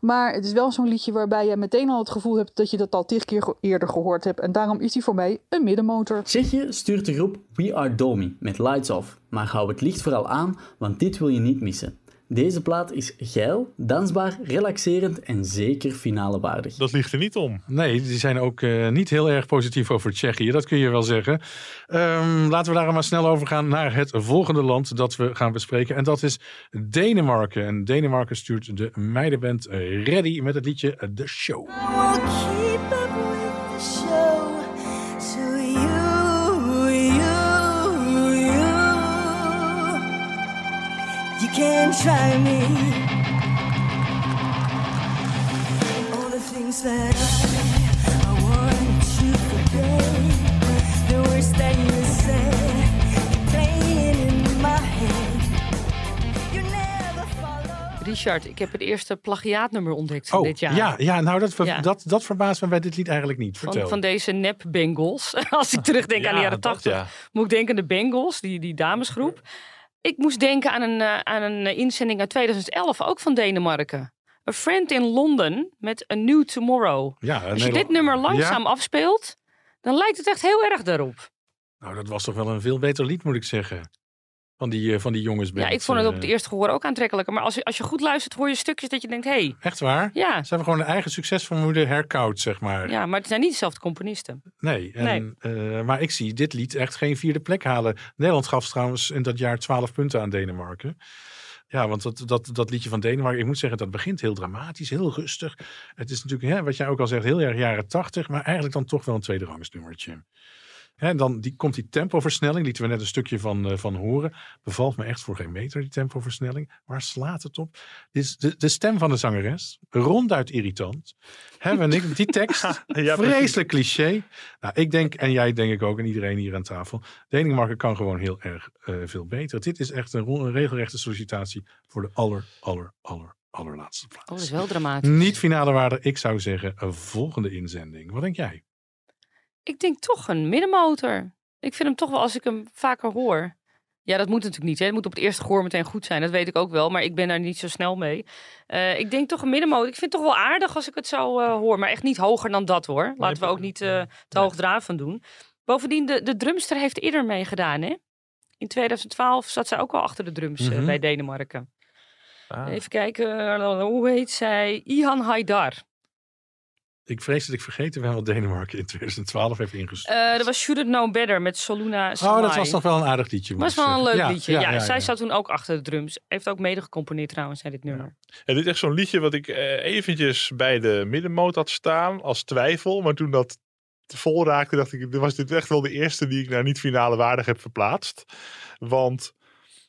Maar 0.00 0.32
het 0.32 0.44
is 0.44 0.52
wel 0.52 0.72
zo'n 0.72 0.88
liedje 0.88 1.12
waarbij 1.12 1.46
je 1.46 1.56
meteen 1.56 1.90
al 1.90 1.98
het 1.98 2.10
gevoel 2.10 2.36
hebt 2.36 2.56
dat 2.56 2.70
je 2.70 2.76
dat 2.76 2.94
al 2.94 3.04
tig 3.04 3.24
keer 3.24 3.54
eerder 3.60 3.88
gehoord 3.88 4.24
hebt. 4.24 4.40
En 4.40 4.52
daarom 4.52 4.80
is 4.80 4.94
hij 4.94 5.02
voor 5.02 5.14
mij 5.14 5.40
een 5.48 5.64
middenmotor. 5.64 6.22
Tsjechië 6.22 6.66
stuurt 6.68 7.06
de 7.06 7.14
groep 7.14 7.36
We 7.54 7.74
Are 7.74 7.94
Domi 7.94 8.36
met 8.40 8.58
Lights 8.58 8.90
Off. 8.90 9.20
Maar 9.28 9.46
hou 9.46 9.68
het 9.68 9.80
licht 9.80 10.02
vooral 10.02 10.28
aan, 10.28 10.58
want 10.78 10.98
dit 10.98 11.18
wil 11.18 11.28
je 11.28 11.40
niet 11.40 11.60
missen. 11.60 11.98
Deze 12.28 12.62
plaat 12.62 12.92
is 12.92 13.14
geil, 13.18 13.72
dansbaar, 13.76 14.38
relaxerend 14.42 15.20
en 15.20 15.44
zeker 15.44 15.90
finale 15.90 16.40
waardig. 16.40 16.74
Dat 16.74 16.92
ligt 16.92 17.12
er 17.12 17.18
niet 17.18 17.36
om. 17.36 17.62
Nee, 17.66 18.02
die 18.02 18.18
zijn 18.18 18.38
ook 18.38 18.62
eh, 18.62 18.88
niet 18.88 19.10
heel 19.10 19.30
erg 19.30 19.46
positief 19.46 19.90
over 19.90 20.12
Tsjechië. 20.12 20.50
Dat 20.50 20.66
kun 20.66 20.78
je 20.78 20.88
wel 20.88 21.02
zeggen. 21.02 21.40
Ehm, 21.86 22.48
laten 22.48 22.72
we 22.72 22.78
daar 22.78 22.92
maar 22.92 23.04
snel 23.04 23.28
over 23.28 23.46
gaan 23.46 23.68
naar 23.68 23.94
het 23.94 24.10
volgende 24.14 24.62
land 24.62 24.96
dat 24.96 25.16
we 25.16 25.34
gaan 25.34 25.52
bespreken. 25.52 25.96
En 25.96 26.04
dat 26.04 26.22
is 26.22 26.38
Denemarken. 26.88 27.66
En 27.66 27.84
Denemarken 27.84 28.36
stuurt 28.36 28.76
de 28.76 28.90
meidenband 28.94 29.66
Ready 30.04 30.40
met 30.40 30.54
het 30.54 30.64
liedje 30.64 31.10
The 31.14 31.26
Show. 31.26 31.68
Can 41.56 41.90
try 41.92 42.38
me. 42.38 42.58
All 46.12 46.30
the 46.30 46.40
things 46.52 46.82
that 46.82 47.14
I, 47.14 48.10
I 48.28 48.42
want 48.42 49.04
you 49.20 49.32
to 49.32 49.38
forget. 49.38 50.04
The 51.08 51.16
words 51.28 51.50
that 51.52 51.74
you 51.76 52.04
said, 52.04 52.54
playing 53.50 54.16
in 54.28 54.60
my 54.60 54.78
head. 54.80 55.42
You 56.52 56.62
never 56.62 57.26
follow. 57.40 58.02
Richard, 58.02 58.44
ik 58.46 58.58
heb 58.58 58.72
het 58.72 58.80
eerste 58.80 59.16
plagiaatnummer 59.16 59.92
ontdekt 59.92 60.28
van 60.28 60.38
Oh, 60.38 60.44
dit 60.44 60.58
jaar. 60.58 60.74
ja, 60.76 60.94
ja 60.98 61.20
nou 61.20 61.38
dat, 61.38 61.54
ver- 61.54 61.66
Ja. 61.66 61.80
Dat, 61.80 62.02
dat 62.06 62.24
verbaast 62.24 62.62
me 62.62 62.68
bij 62.68 62.80
dit 62.80 62.96
lied 62.96 63.08
eigenlijk 63.08 63.38
niet. 63.38 63.58
Vertel. 63.58 63.80
Van, 63.80 63.90
van 63.90 64.00
deze 64.00 64.32
nep 64.32 64.62
Bengals. 64.68 65.34
Als 65.50 65.72
ik 65.72 65.80
terugdenk 65.82 66.24
aan 66.26 66.30
de 66.30 66.36
Ja, 66.36 66.42
jaren 66.42 66.60
80, 66.60 66.92
ja. 66.92 67.06
moet 67.32 67.44
ik 67.44 67.50
denken 67.50 67.70
aan 67.70 67.80
de 67.80 67.86
Bengals, 67.94 68.40
die, 68.40 68.60
die 68.60 68.74
damesgroep. 68.74 69.40
Ik 70.06 70.16
moest 70.16 70.40
denken 70.40 70.70
aan 70.70 70.82
een, 70.82 71.00
eh, 71.00 71.18
aan 71.18 71.42
een 71.42 71.66
eh, 71.66 71.78
inzending 71.78 72.20
uit 72.20 72.28
2011, 72.28 73.02
ook 73.02 73.20
van 73.20 73.34
Denemarken. 73.34 74.12
A 74.48 74.52
Friend 74.52 74.90
in 74.90 75.02
London 75.02 75.74
met 75.78 76.12
A 76.12 76.14
New 76.14 76.44
Tomorrow. 76.44 77.16
Ja, 77.18 77.38
Als 77.50 77.64
je 77.64 77.72
dit 77.72 77.88
nummer 77.88 78.16
langzaam 78.16 78.62
Ja? 78.62 78.68
afspeelt, 78.68 79.36
dan 79.80 79.94
lijkt 79.96 80.16
het 80.16 80.26
echt 80.26 80.42
heel 80.42 80.64
erg 80.64 80.82
daarop. 80.82 81.30
Nou, 81.78 81.94
dat 81.94 82.08
was 82.08 82.24
toch 82.24 82.34
wel 82.34 82.48
een 82.48 82.60
veel 82.60 82.78
beter 82.78 83.04
lied, 83.04 83.24
moet 83.24 83.34
ik 83.34 83.44
zeggen. 83.44 83.90
Van 84.56 84.70
die, 84.70 84.94
eh, 84.94 85.00
van 85.00 85.12
die 85.12 85.22
jongensband. 85.22 85.66
Ja, 85.66 85.72
ik 85.72 85.80
vond 85.80 85.98
het 85.98 86.06
op 86.06 86.14
eh. 86.14 86.20
het 86.20 86.28
eerste 86.30 86.48
gehoor 86.48 86.68
ook 86.68 86.84
aantrekkelijker. 86.84 87.32
Maar 87.32 87.42
als 87.42 87.54
je, 87.54 87.64
als 87.64 87.76
je 87.76 87.82
goed 87.82 88.00
luistert, 88.00 88.34
hoor 88.34 88.48
je 88.48 88.54
stukjes 88.54 88.88
dat 88.88 89.02
je 89.02 89.08
denkt, 89.08 89.24
hé, 89.24 89.30
hey, 89.30 89.56
Echt 89.60 89.80
waar? 89.80 90.10
Ja. 90.12 90.42
Ze 90.42 90.48
hebben 90.48 90.64
gewoon 90.64 90.80
een 90.80 90.92
eigen 90.92 91.10
succesformule 91.10 91.84
herkoud, 91.84 92.38
zeg 92.40 92.60
maar. 92.60 92.90
ja, 92.90 93.06
maar 93.06 93.18
het 93.18 93.28
zijn 93.28 93.40
niet 93.40 93.50
dezelfde 93.50 93.80
componisten. 93.80 94.42
Nee, 94.58 94.92
en, 94.92 95.36
eh, 95.38 95.82
maar 95.82 96.00
ik 96.00 96.10
zie 96.10 96.34
dit 96.34 96.52
lied 96.52 96.74
echt 96.74 96.96
geen 96.96 97.16
vierde 97.16 97.40
plek 97.40 97.64
halen. 97.64 97.96
Nederland 98.16 98.46
gaf 98.46 98.68
trouwens 98.68 99.10
in 99.10 99.22
dat 99.22 99.38
jaar 99.38 99.58
12 99.58 99.92
punten 99.92 100.20
aan 100.20 100.30
Denemarken. 100.30 100.96
Ja, 101.68 101.88
want 101.88 102.02
dat, 102.02 102.22
dat, 102.26 102.50
dat 102.52 102.70
liedje 102.70 102.88
van 102.88 103.00
Denemarken, 103.00 103.40
ik 103.40 103.46
moet 103.46 103.58
zeggen, 103.58 103.78
dat 103.78 103.90
begint 103.90 104.20
heel 104.20 104.34
dramatisch, 104.34 104.90
heel 104.90 105.14
rustig. 105.14 105.58
Het 105.94 106.10
is 106.10 106.22
natuurlijk, 106.24 106.52
hè, 106.52 106.62
wat 106.62 106.76
jij 106.76 106.88
ook 106.88 107.00
al 107.00 107.06
zegt, 107.06 107.24
heel 107.24 107.40
erg 107.40 107.56
jaren 107.56 107.88
80, 107.88 108.28
maar 108.28 108.42
eigenlijk 108.42 108.74
dan 108.74 108.84
toch 108.84 109.04
wel 109.04 109.14
een 109.14 109.20
tweede 109.20 109.46
nummertje. 109.72 110.22
Hè, 110.96 111.08
en 111.08 111.16
dan 111.16 111.40
die, 111.40 111.56
komt 111.56 111.74
die 111.74 111.88
tempoversnelling, 111.88 112.64
lieten 112.64 112.82
we 112.82 112.88
net 112.88 113.00
een 113.00 113.06
stukje 113.06 113.38
van, 113.38 113.70
eh, 113.70 113.76
van 113.76 113.94
horen. 113.94 114.34
Bevalt 114.62 114.96
me 114.96 115.04
echt 115.04 115.20
voor 115.20 115.36
geen 115.36 115.52
meter, 115.52 115.80
die 115.80 115.90
tempoversnelling. 115.90 116.72
Waar 116.84 117.02
slaat 117.02 117.42
het 117.42 117.58
op? 117.58 117.78
Dit 118.12 118.24
is 118.24 118.36
de, 118.36 118.54
de 118.56 118.68
stem 118.68 118.98
van 118.98 119.10
de 119.10 119.16
zangeres, 119.16 119.78
ronduit 119.90 120.50
irritant. 120.50 121.14
Hè, 121.58 121.78
en 121.78 121.92
ik, 121.92 122.16
die 122.16 122.26
tekst, 122.26 122.62
Ja, 122.62 122.74
precies. 122.86 123.14
vreselijk 123.14 123.68
cliché. 123.68 124.22
Nou, 124.60 124.74
ik 124.74 124.90
denk, 124.90 125.14
en 125.14 125.32
jij 125.32 125.52
denk 125.52 125.72
ik 125.72 125.82
ook, 125.82 125.98
en 125.98 126.06
iedereen 126.06 126.38
hier 126.38 126.54
aan 126.54 126.62
tafel. 126.62 127.02
Denemarken 127.28 127.76
kan 127.76 127.96
gewoon 127.96 128.18
heel 128.18 128.40
erg 128.40 128.68
eh, 128.84 128.94
veel 129.04 129.26
beter. 129.26 129.60
Dit 129.60 129.80
is 129.80 129.90
echt 129.90 130.12
een, 130.12 130.28
een 130.28 130.52
regelrechte 130.52 130.98
sollicitatie 130.98 131.62
voor 131.86 132.02
de 132.02 132.10
aller, 132.12 132.44
aller, 132.60 132.92
aller, 133.00 133.34
allerlaatste 133.50 134.06
plaats. 134.08 134.30
Oh, 134.30 134.36
dat 134.36 134.44
is 134.44 134.50
wel 134.50 134.66
dramatisch. 134.66 135.10
Niet 135.10 135.38
finale 135.38 135.72
waarde, 135.72 135.98
ik 136.00 136.18
zou 136.18 136.40
zeggen 136.40 136.72
een 136.76 136.94
volgende 136.94 137.50
inzending. 137.50 138.10
Wat 138.12 138.22
denk 138.22 138.36
jij? 138.36 138.64
Ik 139.68 139.78
denk 139.80 139.98
toch 139.98 140.28
een 140.28 140.48
middenmotor. 140.48 141.34
Ik 141.60 141.74
vind 141.74 141.88
hem 141.88 141.96
toch 141.96 142.10
wel, 142.10 142.20
als 142.20 142.36
ik 142.36 142.44
hem 142.44 142.68
vaker 142.72 143.12
hoor. 143.12 143.56
Ja, 144.02 144.16
dat 144.16 144.28
moet 144.28 144.42
natuurlijk 144.42 144.64
niet. 144.64 144.78
Hè. 144.78 144.84
Het 144.84 144.94
moet 144.94 145.06
op 145.06 145.14
het 145.14 145.22
eerste 145.22 145.42
gehoor 145.42 145.62
meteen 145.62 145.84
goed 145.84 146.04
zijn. 146.04 146.20
Dat 146.20 146.30
weet 146.30 146.48
ik 146.48 146.56
ook 146.56 146.70
wel. 146.70 146.90
Maar 146.90 147.02
ik 147.02 147.14
ben 147.14 147.28
daar 147.28 147.40
niet 147.40 147.58
zo 147.58 147.68
snel 147.68 147.96
mee. 147.96 148.26
Eh, 148.66 148.98
ik 148.98 149.10
denk 149.10 149.28
toch 149.28 149.42
een 149.42 149.48
middenmotor. 149.48 149.86
Ik 149.88 149.94
vind 149.96 150.12
het 150.12 150.22
toch 150.22 150.30
wel 150.32 150.36
aardig 150.44 150.76
als 150.76 150.88
ik 150.88 150.94
het 150.94 151.06
zo 151.06 151.40
eh, 151.40 151.52
hoor. 151.52 151.78
Maar 151.78 151.88
echt 151.88 152.02
niet 152.02 152.16
hoger 152.16 152.50
dan 152.50 152.64
dat 152.64 152.86
hoor. 152.86 153.14
Laten 153.16 153.42
we 153.42 153.48
ook 153.48 153.60
niet 153.60 153.80
eh 153.80 154.02
te 154.28 154.38
hoogdravend 154.38 154.98
doen. 154.98 155.22
Bovendien, 155.64 156.06
de, 156.06 156.22
de 156.22 156.36
drumster 156.36 156.76
heeft 156.76 157.00
eerder 157.02 157.24
meegedaan. 157.24 157.82
Hè? 157.82 157.96
In 158.58 158.68
2012 158.68 159.46
zat 159.48 159.66
zij 159.68 159.78
ook 159.78 159.94
al 159.94 160.00
achter 160.00 160.24
de 160.24 160.32
drums 160.32 160.68
Mhm. 160.68 160.84
bij 160.86 160.98
Denemarken. 160.98 161.70
Ah. 162.48 162.72
Even 162.72 162.88
kijken. 162.88 163.60
hoe 163.80 164.08
heet 164.08 164.30
zij? 164.30 164.80
Ihan 164.84 165.20
Haidar. 165.20 165.72
Ik 167.08 167.22
vrees 167.22 167.46
dat 167.46 167.54
ik 167.54 167.60
vergeten 167.60 168.02
ben 168.02 168.14
wat 168.14 168.26
Denemarken 168.26 168.78
in 168.78 168.86
2012 168.86 169.58
heeft 169.58 169.72
ingestuurd. 169.72 170.16
Eh 170.16 170.36
dat 170.36 170.46
was 170.46 170.58
Should 170.58 170.80
It 170.80 170.86
Know 170.86 171.12
Better 171.12 171.42
met 171.42 171.56
Soluna 171.56 172.12
oh, 172.12 172.40
dat 172.42 172.54
was 172.56 172.70
toch 172.70 172.82
wel 172.82 172.96
een 172.96 173.04
aardig 173.04 173.30
liedje. 173.30 173.54
moet 173.54 173.62
was 173.62 173.74
wel 173.74 173.96
een 173.96 174.02
leuk 174.02 174.28
liedje. 174.28 174.52
Ja, 174.52 174.78
zij 174.78 175.00
zat 175.00 175.16
toen 175.16 175.30
ook 175.30 175.48
achter 175.48 175.76
de 175.76 175.82
drums. 175.82 176.18
Heeft 176.28 176.48
ook 176.48 176.58
mede 176.58 176.82
gecomponeerd 176.82 177.28
trouwens, 177.28 177.62
hè, 177.62 177.70
dit 177.70 177.84
nummer. 177.84 178.16
En 178.44 178.54
dit 178.54 178.64
is 178.64 178.70
echt 178.70 178.78
zo'n 178.78 178.92
liedje 178.92 179.20
wat 179.20 179.34
ik 179.34 179.48
eh, 179.48 179.84
eventjes 179.84 180.50
bij 180.54 180.78
de 180.78 181.04
middenmoot 181.06 181.54
had 181.54 181.70
staan 181.70 182.22
als 182.22 182.42
twijfel. 182.42 183.00
Maar 183.00 183.14
toen 183.14 183.30
dat 183.30 183.58
te 184.06 184.16
vol 184.16 184.44
raakte, 184.44 184.76
dacht 184.76 184.92
ik, 184.92 185.14
was 185.14 185.34
dit 185.34 185.50
echt 185.50 185.68
wel 185.68 185.80
de 185.80 185.90
eerste 185.90 186.26
die 186.26 186.42
ik 186.42 186.48
naar 186.48 186.62
niet 186.62 186.80
finale 186.80 187.16
waardig 187.16 187.46
heb 187.46 187.60
verplaatst. 187.60 188.24
Want 188.78 189.32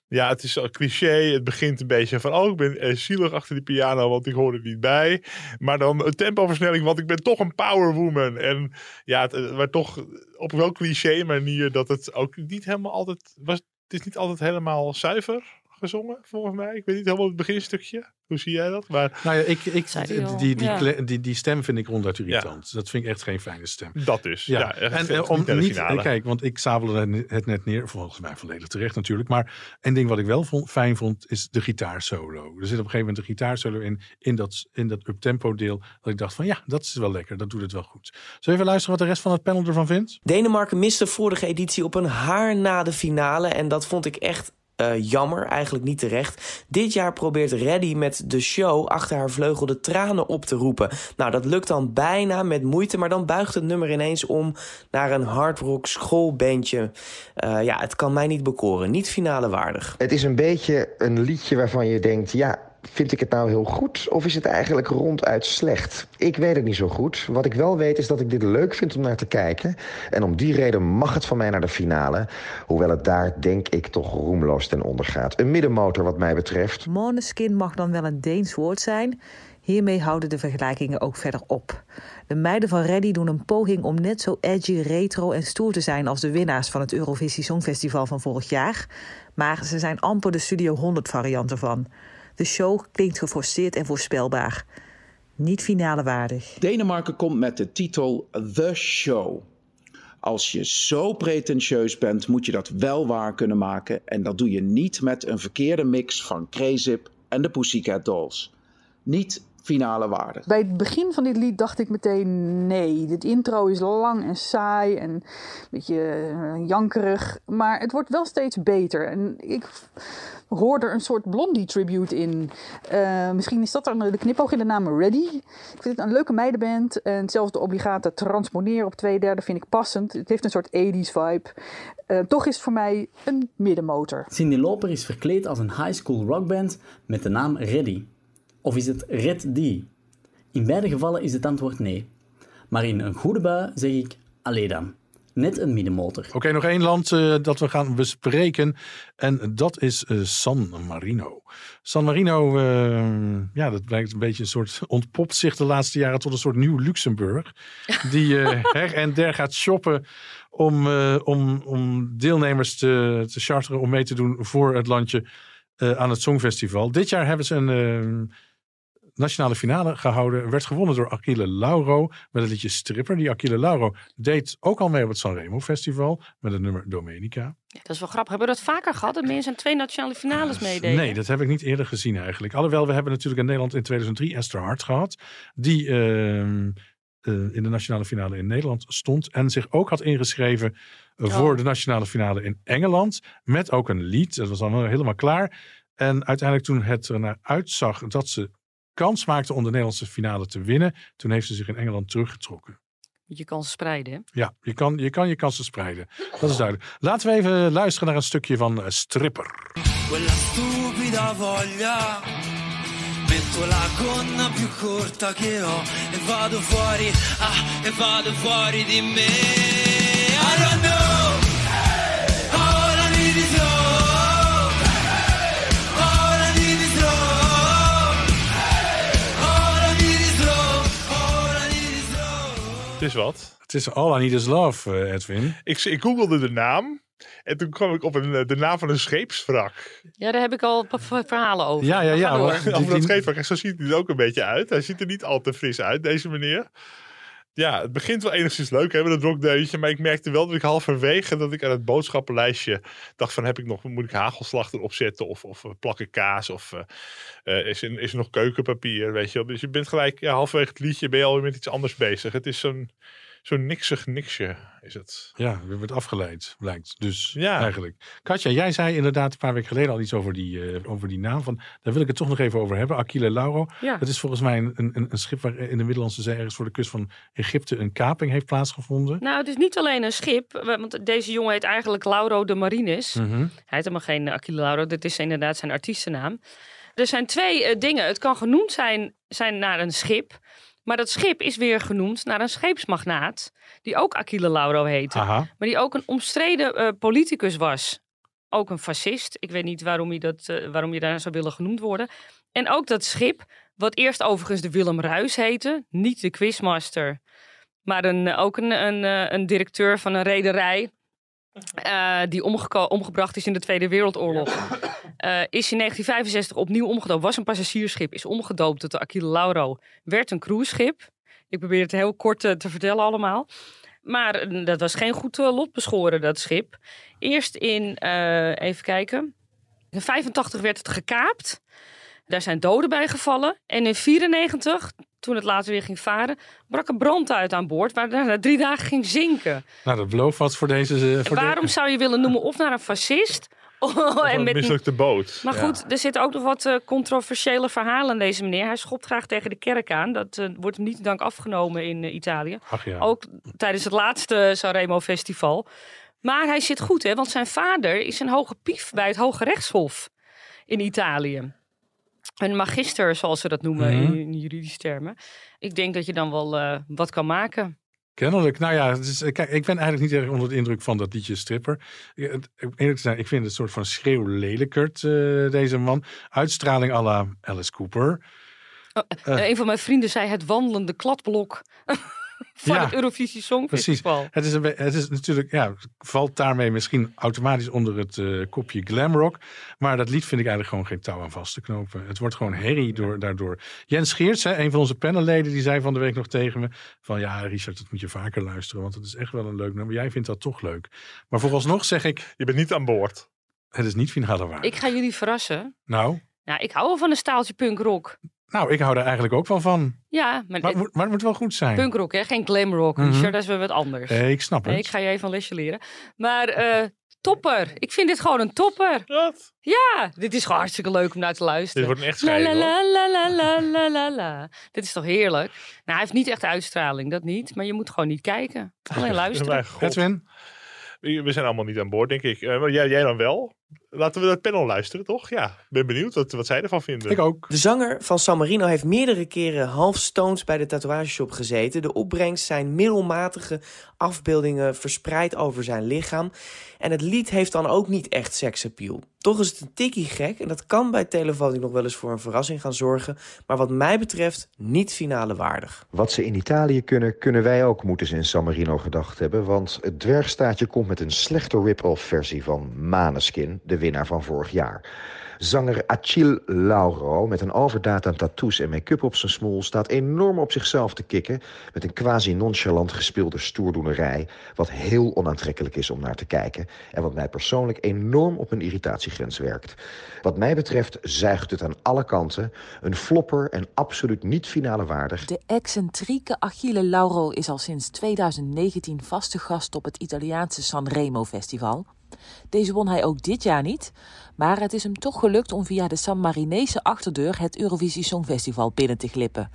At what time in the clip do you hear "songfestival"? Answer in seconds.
87.44-88.06, 166.22-166.92, 383.46-384.27, 498.03-498.71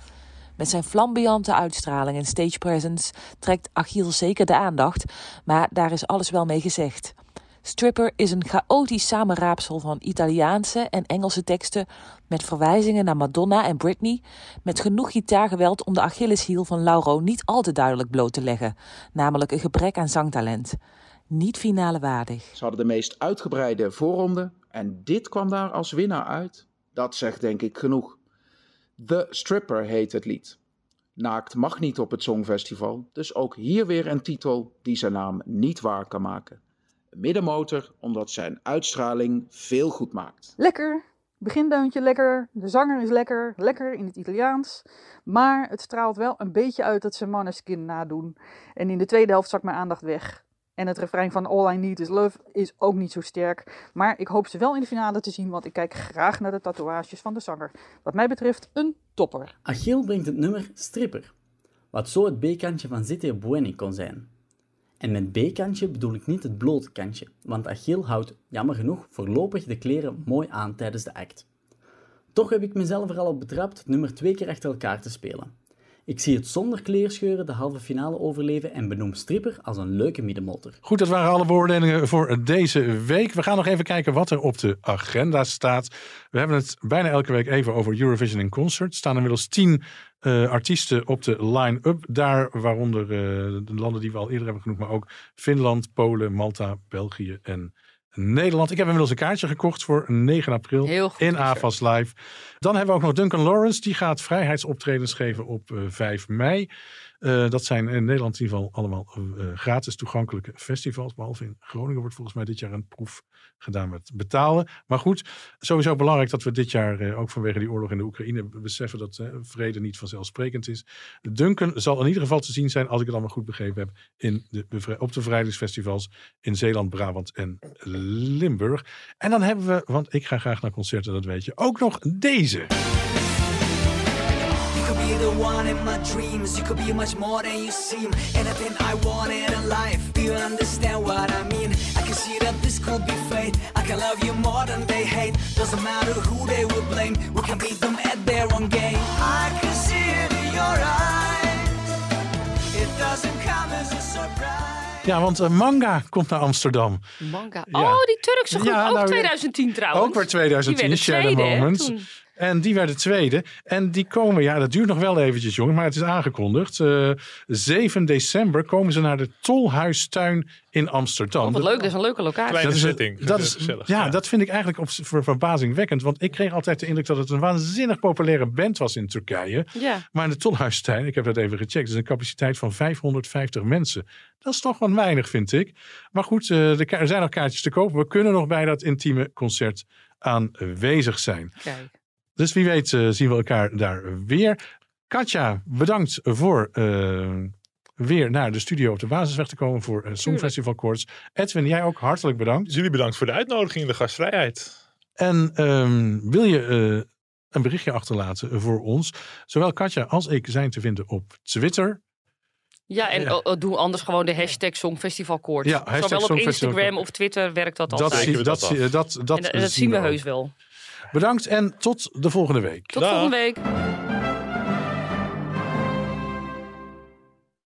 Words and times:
Met 0.55 0.69
zijn 0.69 0.83
flamboyante 0.83 1.55
uitstraling 1.55 2.17
en 2.17 2.25
stage 2.25 2.57
presence 2.57 3.13
trekt 3.39 3.69
Achille 3.73 4.11
zeker 4.11 4.45
de 4.45 4.55
aandacht, 4.55 5.03
maar 5.45 5.67
daar 5.71 5.91
is 5.91 6.07
alles 6.07 6.29
wel 6.29 6.45
mee 6.45 6.61
gezegd. 6.61 7.13
Stripper 7.65 8.11
is 8.15 8.31
een 8.31 8.45
chaotisch 8.45 9.07
samenraapsel 9.07 9.79
van 9.79 9.97
Italiaanse 9.99 10.79
en 10.79 11.05
Engelse 11.05 11.43
teksten 11.43 11.85
met 12.27 12.43
verwijzingen 12.43 13.05
naar 13.05 13.17
Madonna 13.17 13.65
en 13.65 13.77
Britney, 13.77 14.21
met 14.63 14.79
genoeg 14.79 15.11
gitaargeweld 15.11 15.83
om 15.83 15.93
de 15.93 16.01
Achilleshiel 16.01 16.65
van 16.65 16.83
Lauro 16.83 17.19
niet 17.19 17.45
al 17.45 17.61
te 17.61 17.71
duidelijk 17.71 18.09
bloot 18.09 18.33
te 18.33 18.41
leggen, 18.41 18.75
namelijk 19.13 19.51
een 19.51 19.59
gebrek 19.59 19.97
aan 19.97 20.09
zangtalent. 20.09 20.73
Niet 21.35 21.57
finale 21.57 21.99
waardig. 21.99 22.43
Ze 22.43 22.63
hadden 22.63 22.87
de 22.87 22.93
meest 22.93 23.19
uitgebreide 23.19 23.91
voorronde 23.91 24.51
en 24.69 25.01
dit 25.03 25.29
kwam 25.29 25.49
daar 25.49 25.71
als 25.71 25.91
winnaar 25.91 26.25
uit. 26.25 26.67
Dat 26.93 27.15
zegt 27.15 27.41
denk 27.41 27.61
ik 27.61 27.77
genoeg. 27.77 28.17
The 29.05 29.27
Stripper 29.29 29.83
heet 29.83 30.11
het 30.11 30.25
lied. 30.25 30.57
Naakt 31.13 31.55
mag 31.55 31.79
niet 31.79 31.99
op 31.99 32.11
het 32.11 32.23
Songfestival, 32.23 33.09
dus 33.11 33.35
ook 33.35 33.55
hier 33.55 33.85
weer 33.85 34.07
een 34.07 34.21
titel 34.21 34.75
die 34.81 34.95
zijn 34.95 35.11
naam 35.11 35.41
niet 35.45 35.81
waar 35.81 36.05
kan 36.05 36.21
maken. 36.21 36.61
Middenmotor 37.09 37.91
omdat 37.99 38.29
zijn 38.29 38.59
uitstraling 38.63 39.45
veel 39.49 39.89
goed 39.89 40.13
maakt. 40.13 40.53
Lekker. 40.57 41.03
Begindeuntje 41.37 42.01
lekker. 42.01 42.49
De 42.51 42.67
zanger 42.67 43.01
is 43.01 43.09
lekker. 43.09 43.53
Lekker 43.57 43.93
in 43.93 44.05
het 44.05 44.15
Italiaans. 44.15 44.81
Maar 45.23 45.69
het 45.69 45.81
straalt 45.81 46.17
wel 46.17 46.33
een 46.37 46.51
beetje 46.51 46.83
uit 46.83 47.01
dat 47.01 47.15
ze 47.15 47.25
Maneskin 47.25 47.85
nadoen. 47.85 48.37
En 48.73 48.89
in 48.89 48.97
de 48.97 49.05
tweede 49.05 49.31
helft 49.31 49.49
zakt 49.49 49.63
mijn 49.63 49.77
aandacht 49.77 50.01
weg. 50.01 50.43
En 50.75 50.87
het 50.87 50.97
refrein 50.97 51.31
van 51.31 51.45
All 51.45 51.73
I 51.73 51.77
Need 51.77 51.99
Is 51.99 52.07
Love 52.07 52.37
is 52.51 52.73
ook 52.77 52.95
niet 52.95 53.11
zo 53.11 53.21
sterk. 53.21 53.89
Maar 53.93 54.19
ik 54.19 54.27
hoop 54.27 54.47
ze 54.47 54.57
wel 54.57 54.75
in 54.75 54.81
de 54.81 54.87
finale 54.87 55.19
te 55.19 55.31
zien, 55.31 55.49
want 55.49 55.65
ik 55.65 55.73
kijk 55.73 55.93
graag 55.93 56.39
naar 56.39 56.51
de 56.51 56.61
tatoeages 56.61 57.21
van 57.21 57.33
de 57.33 57.39
zanger. 57.39 57.71
Wat 58.03 58.13
mij 58.13 58.27
betreft 58.27 58.69
een 58.73 58.95
topper. 59.13 59.57
Achille 59.61 60.05
brengt 60.05 60.25
het 60.25 60.37
nummer 60.37 60.71
Stripper, 60.73 61.33
wat 61.89 62.09
zo 62.09 62.25
het 62.25 62.39
B-kantje 62.39 62.87
van 62.87 63.05
Zitte 63.05 63.33
Bueni 63.33 63.75
kon 63.75 63.93
zijn. 63.93 64.27
En 64.97 65.11
met 65.11 65.31
B-kantje 65.31 65.89
bedoel 65.89 66.13
ik 66.13 66.25
niet 66.25 66.43
het 66.43 66.57
blote 66.57 66.91
kantje, 66.91 67.27
want 67.41 67.67
Achille 67.67 68.03
houdt, 68.03 68.33
jammer 68.47 68.75
genoeg, 68.75 69.07
voorlopig 69.09 69.65
de 69.65 69.77
kleren 69.77 70.23
mooi 70.25 70.47
aan 70.51 70.75
tijdens 70.75 71.03
de 71.03 71.13
act. 71.13 71.47
Toch 72.33 72.49
heb 72.49 72.63
ik 72.63 72.73
mezelf 72.73 73.09
er 73.09 73.19
al 73.19 73.27
op 73.27 73.39
betrapt 73.39 73.87
nummer 73.87 74.13
twee 74.13 74.35
keer 74.35 74.49
achter 74.49 74.69
elkaar 74.69 75.01
te 75.01 75.09
spelen. 75.09 75.53
Ik 76.05 76.19
zie 76.19 76.35
het 76.35 76.47
zonder 76.47 76.81
kleerscheuren 76.81 77.45
de 77.45 77.51
halve 77.51 77.79
finale 77.79 78.19
overleven 78.19 78.73
en 78.73 78.87
benoem 78.87 79.13
Stripper 79.13 79.57
als 79.61 79.77
een 79.77 79.95
leuke 79.95 80.21
middenmotor. 80.21 80.71
Goed, 80.81 80.97
dat 80.97 81.07
waren 81.07 81.31
alle 81.31 81.45
beoordelingen 81.45 82.07
voor 82.07 82.43
deze 82.43 82.81
week. 82.81 83.33
We 83.33 83.43
gaan 83.43 83.55
nog 83.55 83.67
even 83.67 83.83
kijken 83.83 84.13
wat 84.13 84.29
er 84.29 84.39
op 84.39 84.57
de 84.57 84.77
agenda 84.81 85.43
staat. 85.43 85.87
We 86.31 86.37
hebben 86.37 86.57
het 86.57 86.77
bijna 86.79 87.09
elke 87.09 87.31
week 87.31 87.47
even 87.47 87.73
over 87.73 88.01
Eurovision 88.01 88.39
in 88.39 88.49
Concert. 88.49 88.91
Er 88.91 88.97
staan 88.97 89.13
inmiddels 89.13 89.47
tien 89.47 89.83
eh, 90.19 90.49
artiesten 90.49 91.07
op 91.07 91.23
de 91.23 91.45
line-up 91.45 92.05
daar. 92.09 92.49
Waaronder 92.51 93.01
eh, 93.01 93.07
de 93.63 93.75
landen 93.75 94.01
die 94.01 94.11
we 94.11 94.17
al 94.17 94.29
eerder 94.29 94.45
hebben 94.45 94.61
genoemd. 94.61 94.79
Maar 94.79 94.89
ook 94.89 95.07
Finland, 95.35 95.93
Polen, 95.93 96.33
Malta, 96.33 96.77
België 96.89 97.39
en 97.41 97.73
Nederland. 98.13 98.71
Ik 98.71 98.77
heb 98.77 98.85
inmiddels 98.85 99.09
een 99.09 99.15
kaartje 99.15 99.47
gekocht 99.47 99.83
voor 99.83 100.05
9 100.07 100.53
april 100.53 100.85
Heel 100.85 101.09
goed, 101.09 101.21
in. 101.21 101.37
AFAS 101.37 101.79
Live. 101.79 102.13
Dan 102.59 102.75
hebben 102.75 102.95
we 102.95 103.01
ook 103.01 103.07
nog 103.07 103.15
Duncan 103.15 103.39
Lawrence. 103.39 103.81
Die 103.81 103.93
gaat 103.93 104.21
vrijheidsoptredens 104.21 105.13
geven 105.13 105.45
op 105.45 105.71
eh, 105.71 105.77
5 105.87 106.27
mei. 106.27 106.69
Eh, 107.23 107.49
dat 107.49 107.63
zijn 107.63 107.87
in 107.87 108.05
Nederland 108.05 108.39
in 108.39 108.45
ieder 108.45 108.57
geval 108.57 108.73
allemaal 108.73 109.07
eh, 109.15 109.45
gratis 109.53 109.95
toegankelijke 109.95 110.51
festivals. 110.55 111.13
Behalve 111.13 111.43
in 111.43 111.55
Groningen 111.59 111.99
wordt 111.99 112.15
volgens 112.15 112.35
mij 112.35 112.45
dit 112.45 112.59
jaar 112.59 112.73
een 112.73 112.87
proef 112.87 113.21
gedaan 113.63 113.89
met 113.89 114.11
betalen. 114.13 114.67
Maar 114.87 114.99
goed, 114.99 115.29
sowieso 115.59 115.95
belangrijk 115.95 116.29
dat 116.29 116.43
we 116.43 116.51
dit 116.51 116.71
jaar 116.71 116.99
eh, 116.99 117.19
ook 117.19 117.29
vanwege 117.29 117.59
die 117.59 117.71
oorlog 117.71 117.91
in 117.91 117.97
de 117.97 118.03
Oekraïne 118.03 118.43
beseffen 118.43 118.99
dat 118.99 119.17
eh, 119.17 119.27
vrede 119.41 119.79
niet 119.79 119.97
vanzelfsprekend 119.97 120.67
is. 120.67 120.85
Duncan 121.21 121.71
zal 121.75 122.01
in 122.01 122.07
ieder 122.07 122.21
geval 122.21 122.39
te 122.39 122.51
zien 122.51 122.69
zijn, 122.69 122.87
als 122.87 122.99
ik 122.99 123.05
het 123.05 123.15
allemaal 123.15 123.33
goed 123.33 123.45
begrepen 123.45 123.79
heb, 123.79 123.91
in 124.17 124.45
de, 124.49 124.65
op 124.97 125.13
de 125.13 125.19
bevrijdingsfestivals 125.19 126.09
in 126.41 126.55
Zeeland, 126.55 126.89
Brabant 126.89 127.33
en 127.35 127.59
Limburg. 128.37 128.85
En 129.17 129.29
dan 129.29 129.41
hebben 129.41 129.65
we, 129.65 129.81
want 129.85 130.13
ik 130.13 130.25
ga 130.25 130.37
graag 130.37 130.61
naar 130.61 130.71
concerten, 130.71 131.13
dat 131.13 131.25
weet 131.25 131.45
je, 131.45 131.51
ook 131.55 131.79
nog 131.79 131.99
deze. 131.99 132.65
Be 135.13 135.19
the 135.19 135.31
one 135.53 135.67
in 135.67 135.77
my 135.85 135.99
dreams. 136.11 136.57
You 136.57 136.63
could 136.63 136.77
be 136.77 136.91
much 136.91 137.15
more 137.15 137.43
than 137.43 137.57
you 137.65 137.71
seem. 137.71 138.09
Anything 138.33 138.73
I 138.79 138.93
wanted 139.05 139.51
in 139.57 139.69
life. 139.69 140.01
Do 140.13 140.21
you 140.21 140.33
understand 140.33 141.03
what 141.03 141.29
I 141.31 141.43
mean? 141.53 141.69
I 141.99 142.01
can 142.07 142.15
see 142.25 142.39
that 142.39 142.55
this 142.63 142.79
could 142.79 143.05
be 143.05 143.13
fate. 143.29 143.55
I 143.75 143.83
can 143.83 143.99
love 143.99 144.23
you 144.23 144.33
more 144.33 144.65
than 144.65 144.81
they 144.87 145.03
hate. 145.05 145.35
Doesn't 145.55 145.83
matter 145.83 146.13
who 146.27 146.47
they 146.47 146.65
will 146.65 146.85
blame. 146.93 147.13
We 147.35 147.41
can 147.43 147.59
beat 147.59 147.79
them 147.79 147.95
at 148.11 148.17
their 148.25 148.47
own 148.55 148.69
game. 148.69 148.97
I 149.43 149.45
can 149.61 149.73
see 149.85 150.05
it 150.23 150.31
in 150.41 150.47
your 150.59 150.75
eyes. 150.81 151.89
It 152.81 152.89
doesn't 152.97 153.37
come 153.49 153.69
as 153.81 153.91
a 153.93 154.01
surprise. 154.01 155.05
Ja, 155.05 155.21
want 155.21 155.39
eh, 155.39 155.49
Manga 155.49 156.01
komt 156.09 156.29
naar 156.29 156.39
Amsterdam. 156.39 156.99
Manga. 157.31 157.65
Ja. 157.71 157.79
Oh, 157.81 158.03
die 158.05 158.17
Turkse 158.19 158.59
groep. 158.59 158.67
Ja, 158.73 158.87
ook 158.87 158.93
nou, 158.95 159.07
2010 159.07 159.73
trouwens. 159.73 160.05
Ook 160.05 160.13
weer 160.13 160.27
2010, 160.27 160.87
Die 160.87 160.97
Share 160.97 161.21
werden 161.21 161.37
the 161.37 161.43
tweede, 161.43 161.55
hè, 161.55 161.61
Moment. 161.61 161.85
toen. 161.85 162.05
En 162.33 162.61
die 162.61 162.73
werden 162.73 162.97
tweede. 162.97 163.43
En 163.63 163.91
die 163.91 164.05
komen, 164.05 164.43
ja, 164.43 164.59
dat 164.59 164.71
duurt 164.71 164.87
nog 164.87 164.99
wel 164.99 165.19
eventjes, 165.19 165.55
jongen, 165.55 165.75
maar 165.75 165.85
het 165.85 165.95
is 165.95 166.03
aangekondigd. 166.03 166.79
Eh 166.79 167.11
7 167.47 168.05
december 168.05 168.65
komen 168.65 168.93
ze 168.93 169.01
naar 169.01 169.17
de 169.17 169.29
Tolhuistuin 169.41 170.49
in 170.69 170.89
Amsterdam. 170.89 171.47
Oh, 171.47 171.53
wat 171.53 171.63
leuk, 171.63 171.77
dat 171.77 171.85
is 171.85 171.93
een 171.93 172.01
leuke 172.01 172.21
locatie. 172.21 172.49
Kleine 172.49 172.69
Dat 172.69 172.77
is, 172.77 172.81
setting. 172.81 173.19
dat 173.19 173.39
is, 173.39 173.53
Gezellig, 173.53 173.87
ja, 173.87 174.05
ja. 174.05 174.09
dat 174.09 174.27
vind 174.27 174.41
ik 174.41 174.47
eigenlijk 174.47 174.79
op, 174.79 174.89
voor 174.89 175.23
verbazingwekkend. 175.23 176.01
Want 176.01 176.21
ik 176.21 176.31
kreeg 176.31 176.53
altijd 176.53 176.79
de 176.79 176.85
indruk 176.85 177.05
dat 177.05 177.17
het 177.17 177.29
een 177.29 177.39
waanzinnig 177.39 177.99
populaire 177.99 178.45
band 178.45 178.77
was 178.77 178.95
in 178.95 179.07
Turkije. 179.07 179.65
Ja. 179.79 180.09
Maar 180.11 180.23
in 180.23 180.29
de 180.29 180.37
Tolhuistuin, 180.37 181.05
ik 181.05 181.15
heb 181.15 181.25
dat 181.25 181.37
even 181.37 181.57
gecheckt, 181.57 181.89
is 181.89 181.95
een 181.95 182.03
capaciteit 182.03 182.57
van 182.57 182.73
550 182.73 183.63
mensen. 183.63 184.07
Dat 184.39 184.53
is 184.53 184.59
toch 184.59 184.79
wat 184.79 184.91
weinig, 184.91 185.29
vind 185.29 185.51
ik. 185.51 185.75
Maar 186.11 186.23
goed, 186.23 186.49
eh, 186.49 186.91
er 186.99 187.07
zijn 187.07 187.21
nog 187.21 187.29
kaartjes 187.29 187.61
te 187.61 187.69
kopen. 187.69 187.97
We 187.97 188.07
kunnen 188.07 188.33
nog 188.33 188.47
bij 188.47 188.65
dat 188.65 188.83
intieme 188.83 189.31
concert 189.33 189.85
aanwezig 190.19 191.19
zijn. 191.19 191.53
Kijk. 191.63 192.01
Dus 192.33 192.53
wie 192.53 192.65
weet 192.65 192.93
eh, 192.93 193.07
zien 193.09 193.29
we 193.29 193.35
elkaar 193.35 193.77
daar 193.77 194.25
weer. 194.25 194.59
Katja, 195.07 195.61
bedankt 195.65 196.19
voor 196.23 196.69
eh, 196.71 197.31
weer 197.95 198.29
naar 198.31 198.51
de 198.51 198.59
studio 198.59 198.91
op 198.91 198.99
de 198.99 199.07
Basisweg 199.07 199.47
te 199.47 199.55
komen 199.55 199.81
voor 199.81 200.05
uh, 200.05 200.11
Songfestival 200.15 200.75
Koorts. 200.75 201.07
Edwin, 201.33 201.67
jij 201.67 201.83
ook 201.83 201.97
hartelijk 201.97 202.37
bedankt. 202.37 202.73
Jullie 202.73 202.89
bedankt 202.89 203.15
voor 203.15 203.25
de 203.27 203.33
uitnodiging 203.33 203.81
en 203.83 203.89
de 203.91 203.97
gastvrijheid. 203.97 204.81
En 205.13 205.51
ehm, 205.55 206.19
wil 206.29 206.43
je 206.43 206.65
eh, 206.65 207.09
een 207.49 207.61
berichtje 207.61 207.91
achterlaten 207.91 208.61
voor 208.61 208.79
ons? 208.79 209.13
Zowel 209.45 209.73
Katja 209.73 210.03
als 210.03 210.27
ik 210.27 210.47
zijn 210.49 210.69
te 210.69 210.81
vinden 210.81 211.09
op 211.09 211.37
Twitter. 211.43 212.01
Ja, 212.85 213.09
en 213.09 213.21
Ja. 213.21 213.35
oh, 213.37 213.53
doe 213.59 213.77
anders 213.77 214.03
gewoon 214.03 214.25
de 214.25 214.35
hashtag 214.35 214.75
Songfestivalkoorts. 214.75 215.69
Ja, 215.69 215.81
hashtag 215.85 216.09
Zowel 216.21 216.37
op 216.37 216.37
Instagram 216.45 216.97
of 216.97 217.09
Twitter 217.09 217.53
werkt 217.53 217.77
dat 217.77 217.89
Dat, 217.89 218.01
altijd. 218.01 218.23
zie- 218.23 218.33
dat, 218.41 218.45
dat, 218.45 219.19
dat, 219.23 219.39
en, 219.39 219.61
dat 219.61 219.71
zien 219.71 219.89
we 219.89 219.97
heus 219.97 220.23
wel. 220.23 220.51
Bedankt 221.13 221.47
en 221.47 221.75
tot 221.77 222.09
de 222.21 222.29
volgende 222.29 222.59
week. 222.59 222.85
Tot 222.85 223.05
volgende 223.05 223.35
week. 223.37 223.57